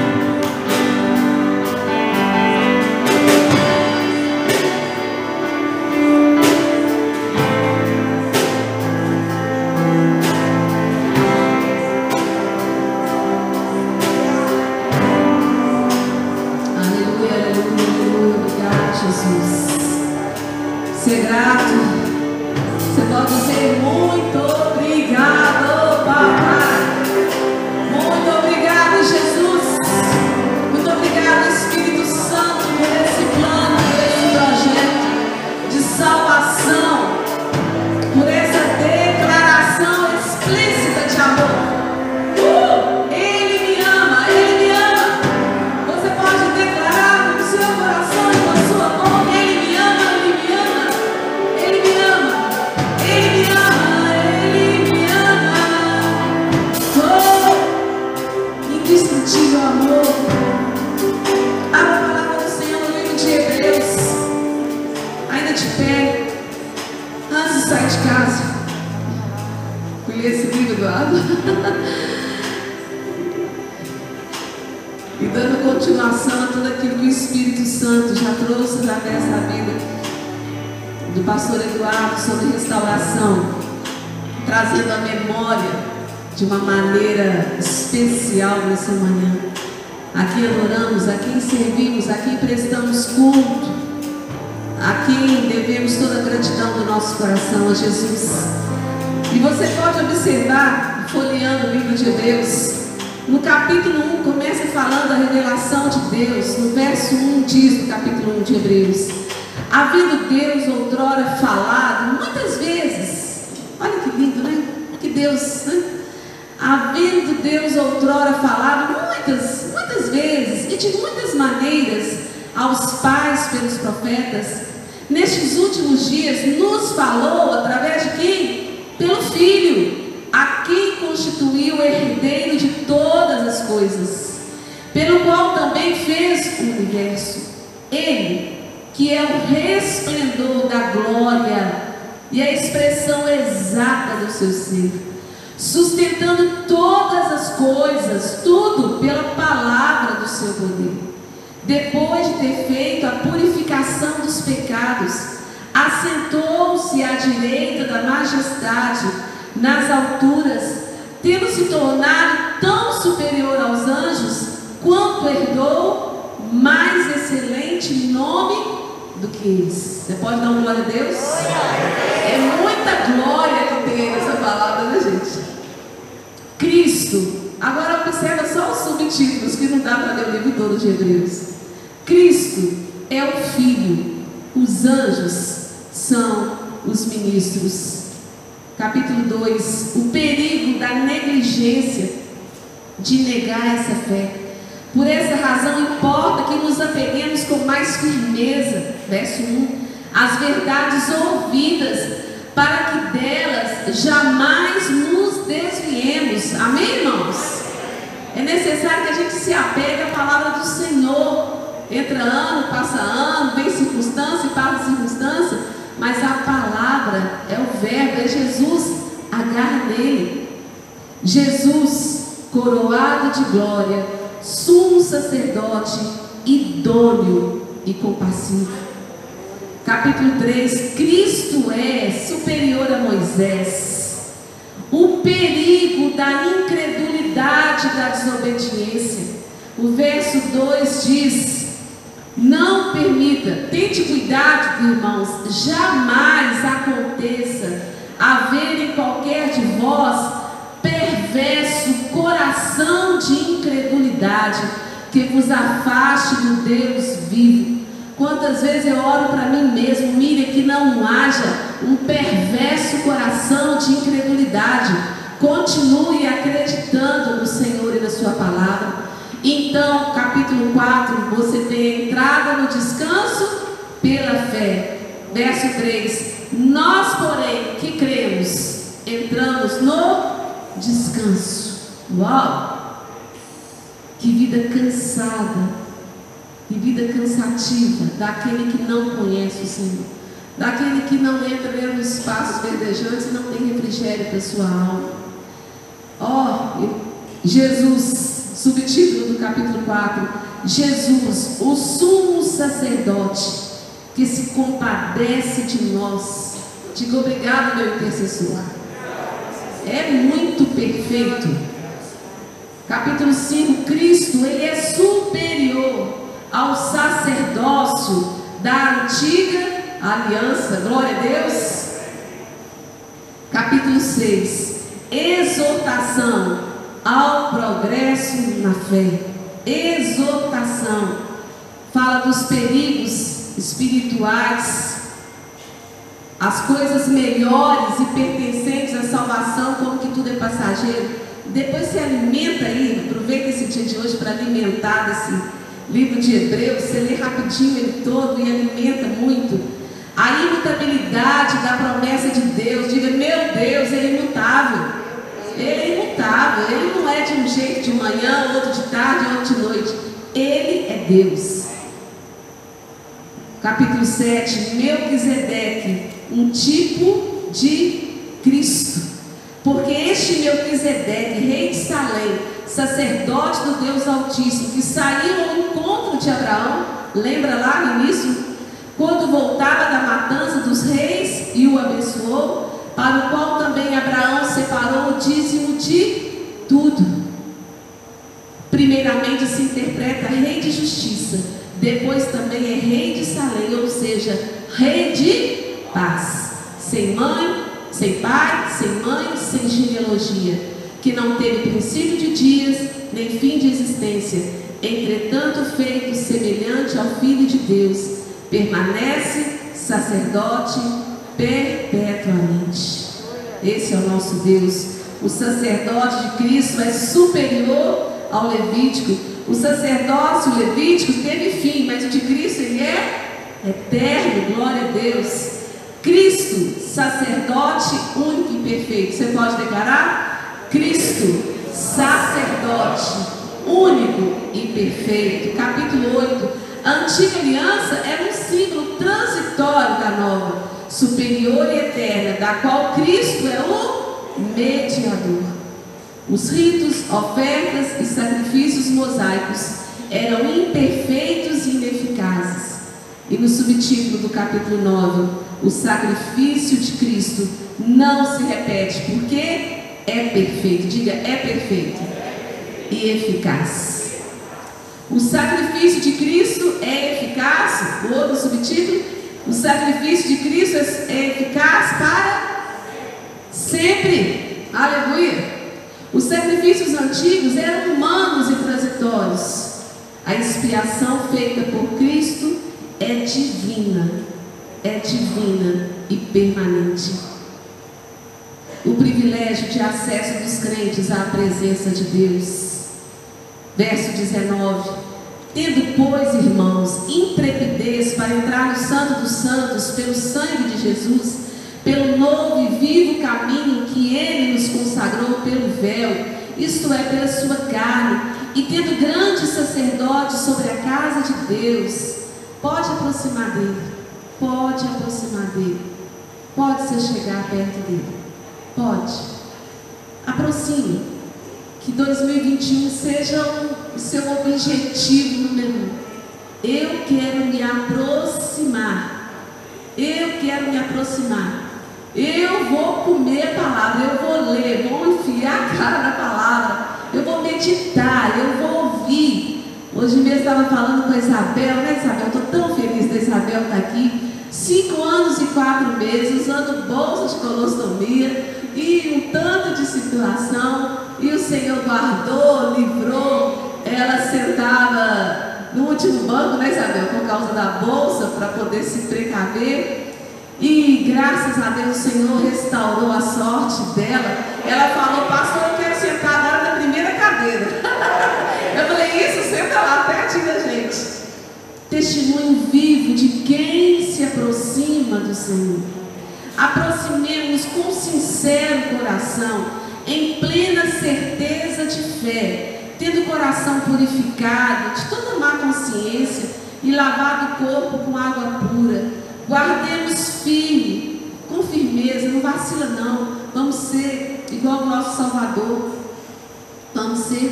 [125.09, 128.63] Nestes últimos dias nos falou através de quem?
[128.97, 134.39] Pelo Filho, a quem constituiu o herdeiro de todas as coisas,
[134.93, 137.53] pelo qual também fez o universo.
[137.91, 138.59] Ele,
[138.93, 141.93] que é o resplendor da glória
[142.31, 144.91] e a expressão exata do seu ser,
[145.57, 151.12] sustentando todas as coisas, tudo pela palavra do seu poder.
[151.65, 155.37] Depois de ter feito a purificação dos pecados,
[155.73, 159.07] assentou-se à direita da majestade
[159.55, 160.83] nas alturas,
[161.21, 164.47] tendo se tornado tão superior aos anjos,
[164.83, 168.55] quanto herdou mais excelente nome
[169.17, 169.73] do que eles.
[169.73, 171.17] Você pode dar uma glória a Deus?
[172.25, 175.43] É muita glória que tem nessa palavra, né, gente?
[176.57, 177.42] Cristo.
[177.63, 181.53] Agora observa só os subtítulos, que não dá para ler o livro todo de Hebreus.
[182.05, 182.77] Cristo
[183.09, 184.17] é o Filho,
[184.53, 188.03] os anjos são os ministros.
[188.77, 192.11] Capítulo 2: O perigo da negligência
[192.99, 194.35] de negar essa fé.
[194.93, 199.67] Por essa razão, importa que nos apeguemos com mais firmeza, verso 1,
[200.13, 206.53] as verdades ouvidas, para que delas jamais nos desviemos.
[206.59, 207.52] Amém, irmãos?
[208.35, 211.63] É necessário que a gente se apegue à palavra do Senhor.
[211.91, 215.59] Entra ano, passa ano, vem circunstância e passa circunstância,
[215.99, 220.49] mas a palavra é o verbo, é Jesus, agarra nele.
[221.23, 224.05] Jesus, coroado de glória,
[224.41, 225.99] sumo sacerdote
[226.45, 228.71] idôneo e compassivo.
[229.85, 234.31] Capítulo 3: Cristo é superior a Moisés.
[234.91, 239.43] O perigo da incredulidade da desobediência.
[239.77, 241.67] O verso 2 diz:
[242.37, 245.29] Não permita, tente cuidado, irmãos,
[245.65, 250.43] jamais aconteça haver em qualquer de vós
[250.81, 254.61] perverso coração de incredulidade
[255.11, 257.83] que vos afaste do Deus vivo.
[258.17, 263.91] Quantas vezes eu oro para mim mesmo, mire que não haja um perverso coração de
[263.93, 264.93] incredulidade.
[265.39, 266.62] Continue acreditando
[269.43, 273.67] Então, capítulo 4, você tem entrada no descanso
[274.01, 274.99] pela fé.
[275.33, 281.73] Verso 3: Nós, porém, que cremos, entramos no descanso.
[282.17, 283.05] Uau!
[284.17, 285.69] Que vida cansada,
[286.69, 290.05] que vida cansativa daquele que não conhece o Senhor,
[290.57, 295.09] daquele que não entra nos espaços verdejantes e não tem refrigério para sua alma.
[296.21, 296.89] Ó, oh,
[297.43, 298.32] Jesus,
[298.63, 300.29] subtítulo do capítulo 4:
[300.65, 303.73] Jesus, o sumo sacerdote
[304.15, 306.53] que se compadece de nós.
[306.95, 308.59] Diga obrigado, meu intercessor
[309.85, 311.73] é muito perfeito.
[312.87, 319.59] Capítulo 5, Cristo, ele é superior ao sacerdócio da antiga
[320.01, 320.81] aliança.
[320.87, 321.83] Glória a Deus.
[323.51, 324.75] Capítulo 6,
[325.11, 326.72] exortação
[327.03, 329.19] ao progresso na fé.
[329.65, 331.17] Exortação
[331.93, 334.93] fala dos perigos espirituais
[336.39, 341.09] as coisas melhores e pertencentes à salvação, como que tudo é passageiro.
[341.45, 345.41] Depois se alimenta aí, aproveita esse dia de hoje para alimentar desse
[345.89, 349.57] livro de Hebreus, você lê rapidinho ele todo e alimenta muito.
[350.17, 355.02] A imutabilidade da promessa de Deus, diga, meu Deus, é imutável.
[355.57, 359.55] Ele é imutável, ele não é de um jeito de manhã, outro de tarde, outro
[359.55, 359.93] de noite.
[360.33, 361.63] Ele é Deus.
[363.61, 369.01] Capítulo 7, Melquisedeque um tipo de Cristo.
[369.63, 376.29] Porque este Melquisedeque, rei de Salém, sacerdote do Deus Altíssimo, que saiu ao encontro de
[376.29, 376.85] Abraão,
[377.15, 378.35] lembra lá no início?
[378.97, 385.13] Quando voltava da matança dos reis e o abençoou, para o qual também Abraão separou
[385.13, 386.31] o dízimo de
[386.67, 387.23] tudo.
[388.69, 391.39] Primeiramente se interpreta rei de justiça,
[391.79, 394.39] depois também é rei de Salém, ou seja,
[394.75, 396.51] rei de paz.
[396.79, 400.59] Sem mãe, sem pai, sem mãe, sem genealogia,
[401.01, 404.41] que não teve princípio de dias, nem fim de existência,
[404.81, 411.02] entretanto feito semelhante ao Filho de Deus, permanece sacerdote
[411.37, 413.13] perpetuamente.
[413.63, 414.93] Esse é o nosso Deus.
[415.21, 419.17] O sacerdote de Cristo é superior ao Levítico.
[419.47, 424.55] O sacerdócio levítico teve fim, mas o de Cristo ele é eterno.
[424.55, 425.51] Glória a Deus.
[426.01, 429.15] Cristo, sacerdote único e perfeito.
[429.15, 430.67] Você pode declarar?
[430.69, 433.33] Cristo, sacerdote
[433.65, 435.57] único e perfeito.
[435.57, 436.49] Capítulo 8.
[436.83, 440.72] A antiga aliança era um símbolo transitório da nova.
[440.93, 445.43] Superior e eterna, da qual Cristo é o mediador.
[446.29, 452.73] Os ritos, ofertas e sacrifícios mosaicos eram imperfeitos e ineficazes.
[453.29, 455.29] E no subtítulo do capítulo 9,
[455.63, 459.37] o sacrifício de Cristo não se repete, porque
[460.05, 460.87] é perfeito.
[460.87, 462.01] Diga, é perfeito
[462.91, 464.03] e eficaz.
[465.09, 468.05] O sacrifício de Cristo é eficaz.
[468.05, 469.03] O outro subtítulo:
[469.45, 472.77] o sacrifício de Cristo é eficaz para
[473.51, 474.67] sempre.
[474.73, 475.53] Aleluia.
[476.13, 479.73] Os sacrifícios antigos eram humanos e transitórios.
[480.25, 482.57] A expiação feita por Cristo
[482.99, 484.11] é divina,
[484.83, 487.13] é divina e permanente.
[488.85, 492.73] O privilégio de acesso dos crentes à presença de Deus.
[493.75, 494.89] Verso 19:
[495.53, 501.35] Tendo, pois, irmãos, intrepidez para entrar no Santo dos Santos pelo sangue de Jesus,
[501.83, 506.25] pelo novo e vivo caminho que Ele nos consagrou pelo véu,
[506.57, 512.15] isto é, pela sua carne, e tendo grande sacerdote sobre a casa de Deus,
[512.59, 513.81] pode aproximar dele,
[514.39, 515.79] pode aproximar dele,
[516.55, 518.15] pode se chegar perto dele,
[518.75, 519.13] pode.
[520.25, 521.01] Aproxime,
[521.81, 523.43] que 2021 seja
[523.95, 525.89] o seu objetivo número um.
[526.63, 529.31] Eu quero me aproximar,
[529.97, 531.71] eu quero me aproximar.
[532.15, 537.23] Eu vou comer a palavra, eu vou ler, vou enfiar a cara na palavra, eu
[537.23, 539.65] vou meditar, eu vou ouvir.
[539.95, 542.27] Hoje mesmo estava falando com a Isabel, né Isabel?
[542.27, 544.33] Estou tão feliz da Isabel estar tá aqui.
[544.51, 550.99] Cinco anos e quatro meses usando bolsa de colostomia e um tanto de situação.
[551.19, 553.62] E o Senhor guardou, livrou.
[553.93, 557.05] Ela sentava no último banco, né Isabel?
[557.07, 560.13] Por causa da bolsa, para poder se precaver.
[560.59, 564.37] E graças a Deus o Senhor restaurou a sorte dela.
[564.65, 567.65] Ela falou, pastor, eu quero sentar agora na primeira cadeira.
[568.77, 570.97] eu falei, isso, senta lá pertinho da gente.
[571.89, 575.79] Testemunho vivo de quem se aproxima do Senhor.
[576.57, 579.65] Aproximemos com sincero coração,
[580.05, 586.49] em plena certeza de fé, tendo o coração purificado de toda má consciência
[586.83, 593.43] e lavado o corpo com água pura Guardemos firme, com firmeza, não vacila não.
[593.53, 595.91] Vamos ser igual o nosso Salvador.
[596.93, 597.51] Vamos ser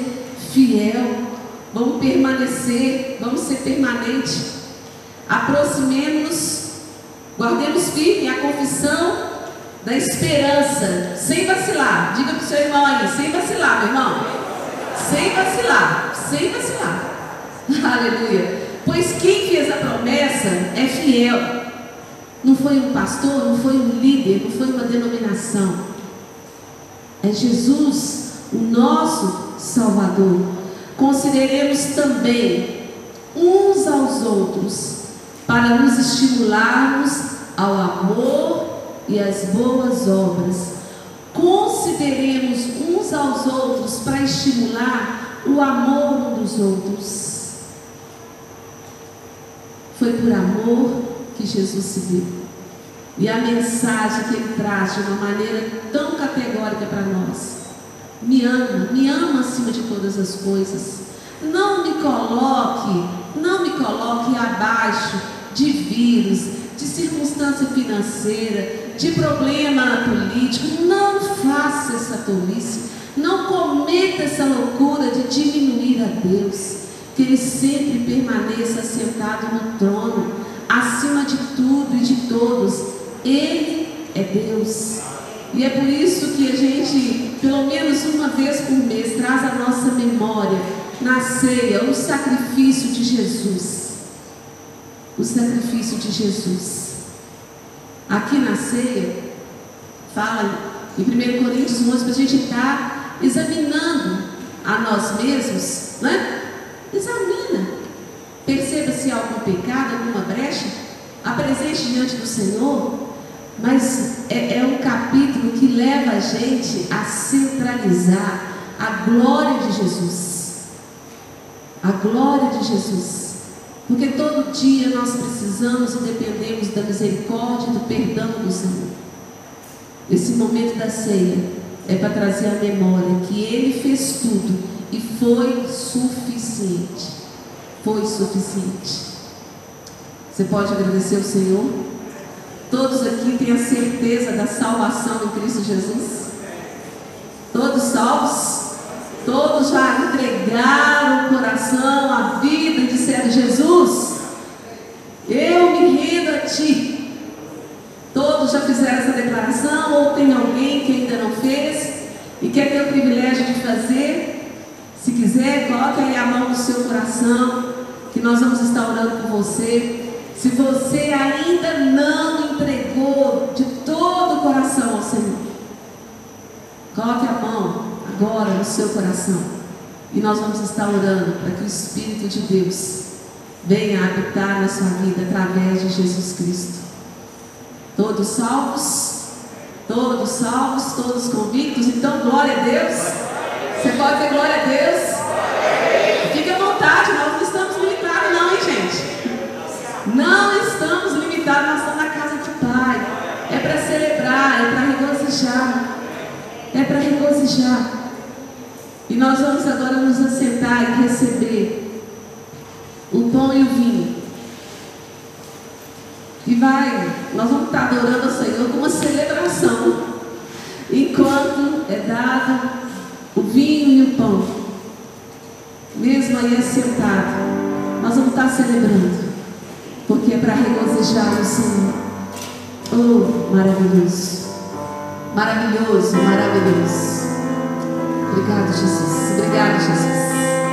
[0.53, 1.31] fiel.
[1.73, 4.51] Vamos permanecer, vamos ser permanente.
[5.27, 6.71] Aproximemos,
[7.37, 9.31] guardemos firme a confissão
[9.85, 12.13] da esperança, sem vacilar.
[12.15, 14.40] Diga para o seu irmão aí, sem vacilar, meu irmão.
[15.09, 17.11] Sem vacilar, sem vacilar.
[17.99, 18.61] Aleluia.
[18.85, 21.39] Pois quem fez a promessa é fiel.
[22.43, 25.91] Não foi um pastor, não foi um líder, não foi uma denominação.
[27.23, 30.41] É Jesus, o nosso Salvador.
[30.97, 32.81] Consideremos também
[33.35, 35.01] uns aos outros
[35.45, 40.80] para nos estimularmos ao amor e às boas obras.
[41.33, 47.31] Consideremos uns aos outros para estimular o amor um dos outros.
[49.97, 51.03] Foi por amor
[51.37, 52.41] que Jesus se deu.
[53.17, 57.61] E a mensagem que ele traz de uma maneira tão categórica para nós.
[58.21, 61.01] Me ama, me ama acima de todas as coisas.
[61.41, 65.17] Não me coloque, não me coloque abaixo
[65.53, 66.39] de vírus,
[66.77, 70.83] de circunstância financeira, de problema político.
[70.83, 72.91] Não faça essa tolice.
[73.17, 76.77] Não cometa essa loucura de diminuir a Deus.
[77.15, 80.33] Que Ele sempre permaneça sentado no trono
[80.69, 82.81] acima de tudo e de todos.
[83.25, 84.99] Ele é Deus.
[85.53, 89.55] E é por isso que a gente, pelo menos uma vez por mês, traz a
[89.55, 90.59] nossa memória
[91.01, 93.91] na ceia o sacrifício de Jesus.
[95.17, 96.90] O sacrifício de Jesus.
[98.11, 99.15] Aqui na ceia,
[100.13, 100.53] fala
[100.97, 104.23] em 1 Coríntios 11 para a gente estar tá examinando
[104.65, 106.41] a nós mesmos, né?
[106.93, 107.81] Examina
[108.45, 110.65] perceba se há algum pecado, alguma brecha,
[111.23, 112.99] apresente diante do Senhor,
[113.59, 118.47] mas é, é um capítulo que leva a gente a centralizar
[118.79, 120.65] a glória de Jesus.
[121.83, 123.30] A glória de Jesus.
[123.87, 128.89] Porque todo dia nós precisamos e dependemos da misericórdia e do perdão do Senhor.
[130.09, 131.37] Esse momento da ceia
[131.87, 137.21] é para trazer a memória que Ele fez tudo e foi suficiente
[137.83, 139.11] foi suficiente.
[140.31, 141.65] Você pode agradecer ao Senhor?
[142.69, 146.31] Todos aqui têm a certeza da salvação em Cristo Jesus?
[147.51, 148.60] Todos salvos?
[149.25, 154.21] Todos já entregaram o coração, a vida e disseram: Jesus,
[155.29, 156.91] eu me rendo a Ti.
[158.13, 162.01] Todos já fizeram essa declaração ou tem alguém que ainda não fez
[162.41, 164.51] e quer ter o privilégio de fazer?
[165.01, 167.73] Se quiser, coloque aí a mão no seu coração,
[168.11, 170.13] que nós vamos estar orando por você.
[170.35, 175.37] Se você ainda não entregou de todo o coração ao Senhor,
[176.95, 177.91] coloque a mão
[178.21, 179.41] agora no seu coração.
[180.13, 183.05] E nós vamos estar orando para que o Espírito de Deus
[183.63, 186.79] venha habitar na sua vida através de Jesus Cristo.
[187.97, 189.21] Todos salvos?
[189.87, 191.87] Todos salvos, todos convictos?
[191.87, 192.95] Então, glória a Deus.
[193.81, 195.01] Você pode ter glória a Deus?
[196.33, 200.15] Fique à vontade, nós não estamos limitados, não, hein, gente?
[200.15, 203.07] Não estamos limitados, nós estamos na casa do Pai.
[203.51, 205.97] É para celebrar, é para regozijar.
[206.73, 208.00] É para regozijar.
[209.11, 212.01] E nós vamos agora nos assentar e receber
[213.11, 214.15] o pão e o vinho.
[216.47, 220.03] E vai, nós vamos estar adorando ao Senhor com uma celebração.
[220.89, 222.69] Enquanto é dado
[223.35, 224.45] o vinho e o pão.
[225.97, 227.35] Mesmo aí assentado,
[228.01, 229.29] nós vamos estar celebrando.
[230.07, 231.93] Porque é para regozijar o Senhor.
[232.93, 234.47] Oh, maravilhoso.
[235.35, 237.20] Maravilhoso, maravilhoso.
[238.31, 239.39] Obrigado, Jesus.
[239.39, 240.70] Obrigado, Jesus.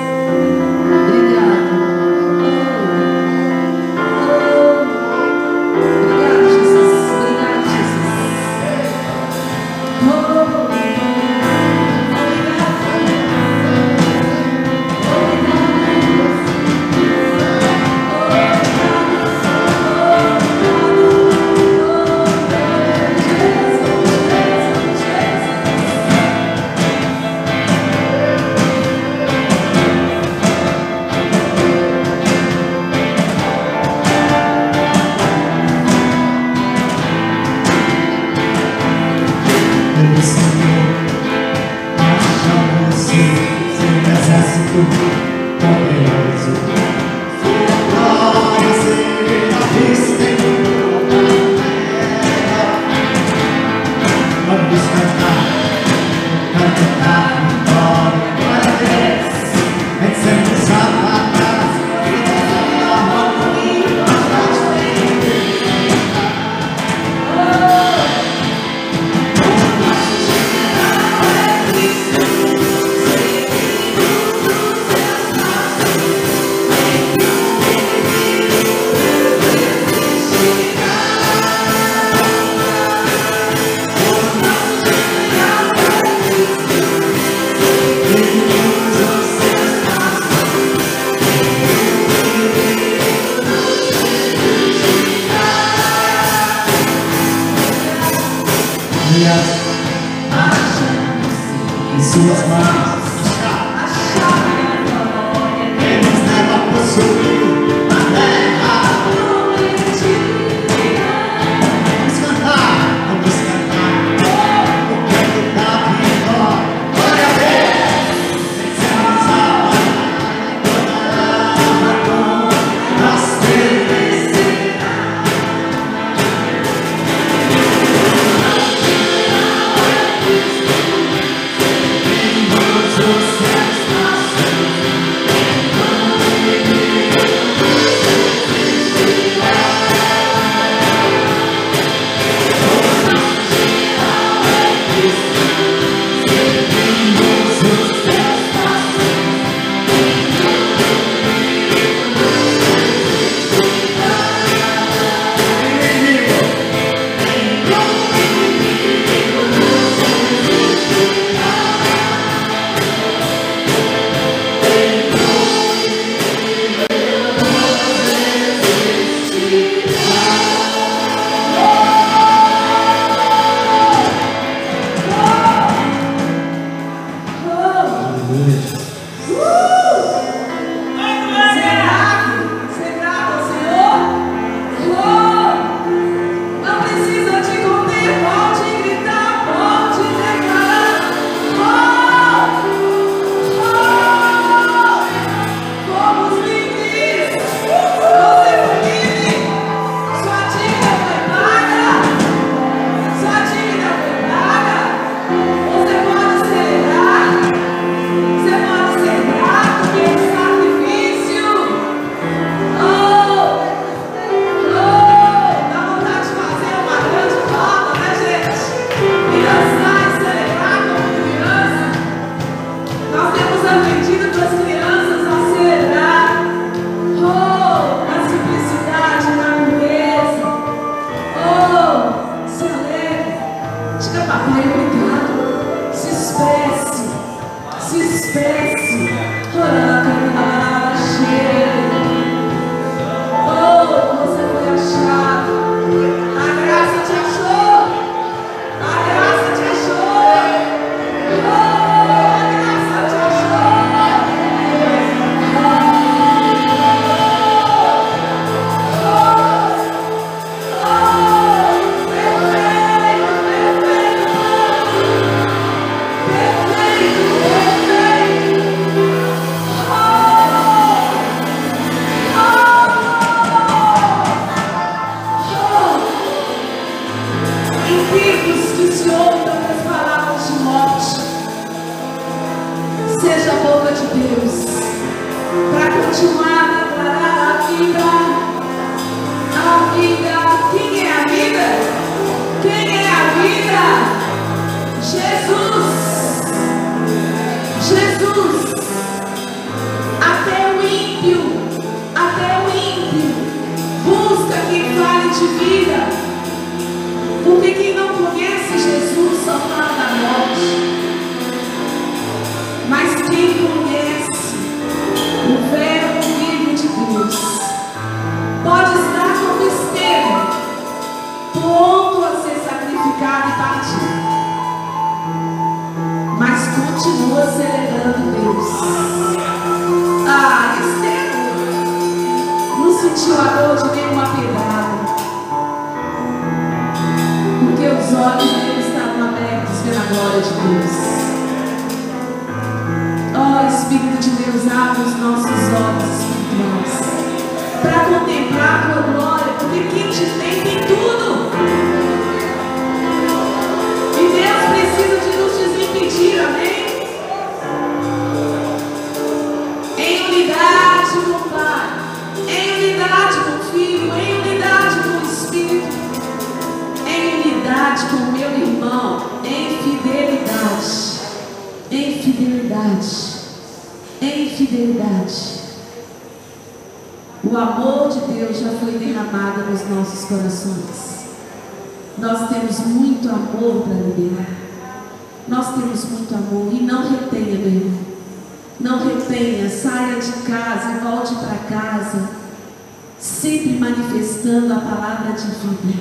[393.89, 396.01] manifestando a palavra de vida,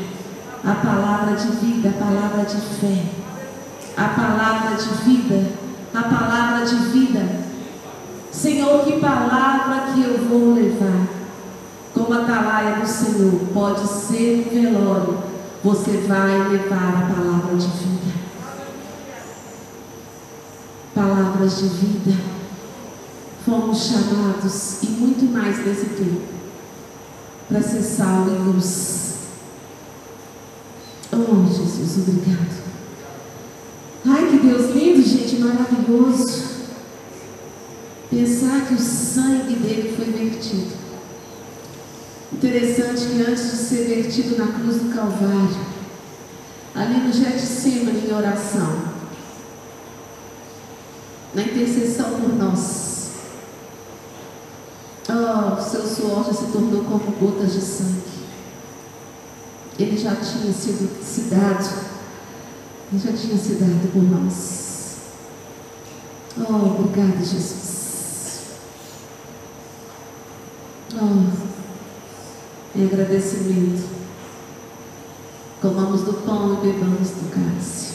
[0.64, 3.06] a palavra de vida, a palavra de fé,
[3.96, 5.52] a palavra de vida,
[5.94, 7.48] a palavra de vida.
[8.32, 11.08] Senhor, que palavra que eu vou levar?
[11.94, 15.18] Como a talaia do Senhor, pode ser velório,
[15.64, 18.18] você vai levar a palavra de vida.
[20.94, 22.22] Palavras de vida.
[23.46, 26.37] Fomos chamados e muito mais nesse tempo
[27.48, 29.16] para ser salvo, e luz.
[31.12, 32.58] Oh, Jesus, obrigado.
[34.06, 36.48] Ai, que Deus lindo, gente, maravilhoso.
[38.10, 40.78] Pensar que o sangue dele foi vertido.
[42.34, 45.58] Interessante que antes de ser vertido na cruz do Calvário,
[46.76, 48.98] ali no Getsemane em oração,
[51.34, 53.12] na intercessão por nós.
[55.10, 58.18] Oh, o seu suor já se tornou como gotas de sangue.
[59.80, 61.88] Ele já tinha sido se dado,
[62.92, 64.68] ele já tinha se dado por nós.
[66.38, 68.42] Oh, obrigado, Jesus.
[70.96, 71.58] Oh,
[72.76, 73.88] em agradecimento,
[75.62, 77.87] comamos do pão e bebamos do cálice.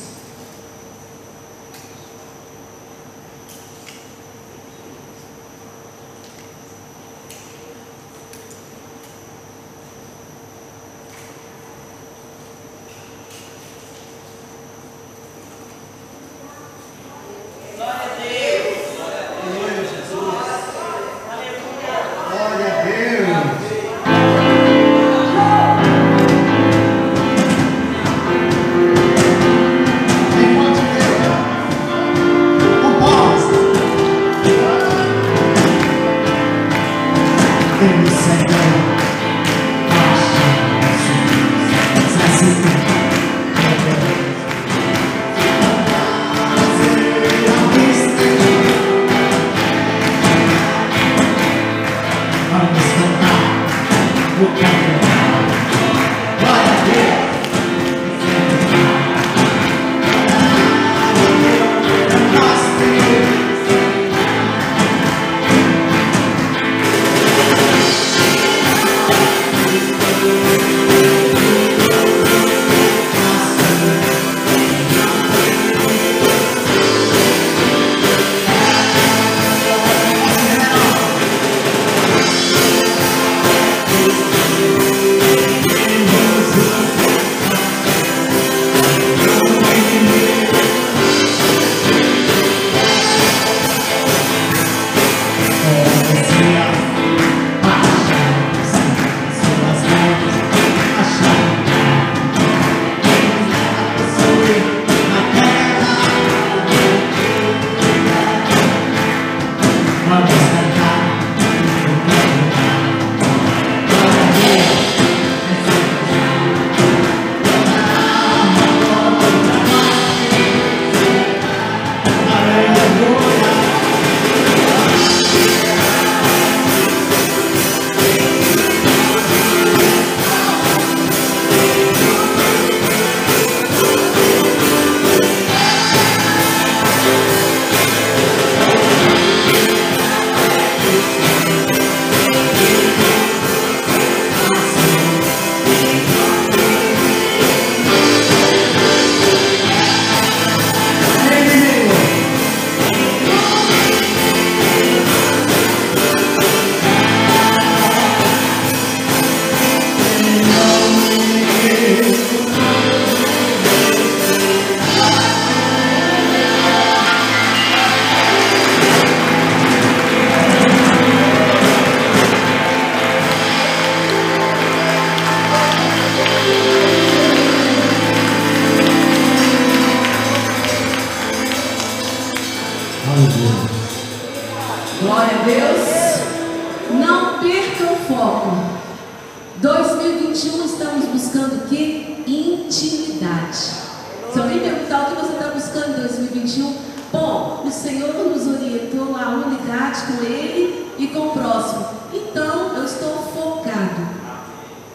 [197.72, 201.86] O Senhor nos orientou a unidade com Ele e com o próximo.
[202.12, 204.08] Então, eu estou focado.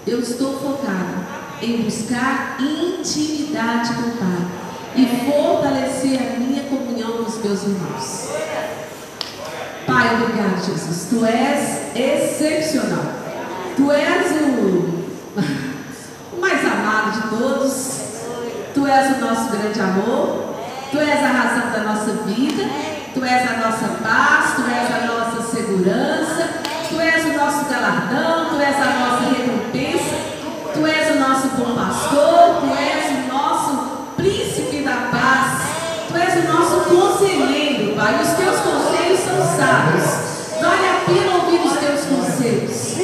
[0.06, 1.26] Eu estou focado
[1.60, 4.48] em buscar intimidade com o Pai
[4.96, 8.28] e fortalecer a minha comunhão com os meus irmãos.
[9.88, 11.08] Pai, obrigado, Jesus.
[11.10, 13.06] Tu és excepcional.
[13.76, 15.04] Tu és o,
[16.38, 18.02] o mais amado de todos.
[18.76, 20.57] Tu és o nosso grande amor.
[20.90, 22.64] Tu és a razão da nossa vida.
[23.14, 24.56] Tu és a nossa paz.
[24.56, 26.48] Tu és a nossa segurança.
[26.88, 28.50] Tu és o nosso galardão.
[28.50, 30.16] Tu és a nossa recompensa.
[30.74, 32.62] Tu és o nosso bom pastor.
[32.62, 35.68] Tu és o nosso príncipe da paz.
[36.08, 38.22] Tu és o nosso conselheiro, Pai.
[38.22, 40.62] Os teus conselhos são sábios.
[40.62, 42.96] Vale a pena ouvir os teus conselhos.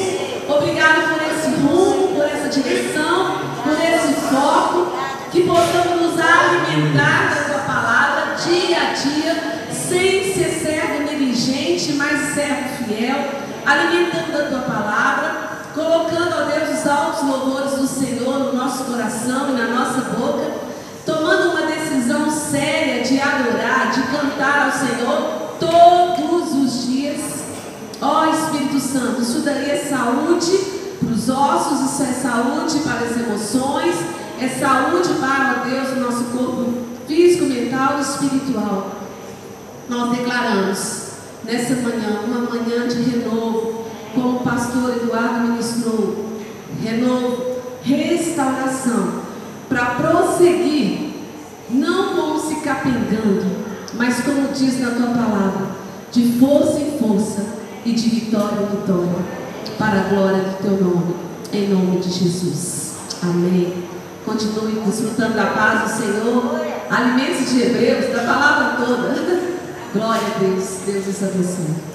[0.48, 4.94] Obrigado por esse rumo, por essa direção, por esse foco.
[5.30, 7.43] Que possamos nos alimentar
[8.94, 13.28] dia sem ser servo negligente, mas servo fiel,
[13.66, 15.34] alimentando a tua palavra,
[15.74, 20.50] colocando, ó Deus, os altos louvores do Senhor no nosso coração e na nossa boca,
[21.04, 27.20] tomando uma decisão séria de adorar, de cantar ao Senhor todos os dias.
[28.00, 30.56] Ó Espírito Santo, isso daí é saúde
[31.00, 33.96] para os ossos, isso é saúde para as emoções,
[34.40, 38.90] é saúde para, ó Deus, o nosso corpo físico, mental e espiritual.
[39.88, 41.04] Nós declaramos
[41.44, 46.26] nessa manhã, uma manhã de renovo, como o pastor Eduardo ministrou,
[46.82, 47.44] renovo,
[47.82, 49.22] restauração,
[49.68, 51.10] para prosseguir,
[51.70, 53.44] não como se capengando,
[53.94, 55.66] mas como diz na tua palavra,
[56.10, 57.44] de força em força
[57.84, 59.24] e de vitória em vitória,
[59.76, 61.14] para a glória do teu nome,
[61.52, 62.94] em nome de Jesus.
[63.22, 63.84] Amém.
[64.24, 69.14] Continue desfrutando da paz do Senhor, alimentos de Hebreus, da palavra toda.
[69.94, 71.93] Glória a Deus, Deus os abençoe.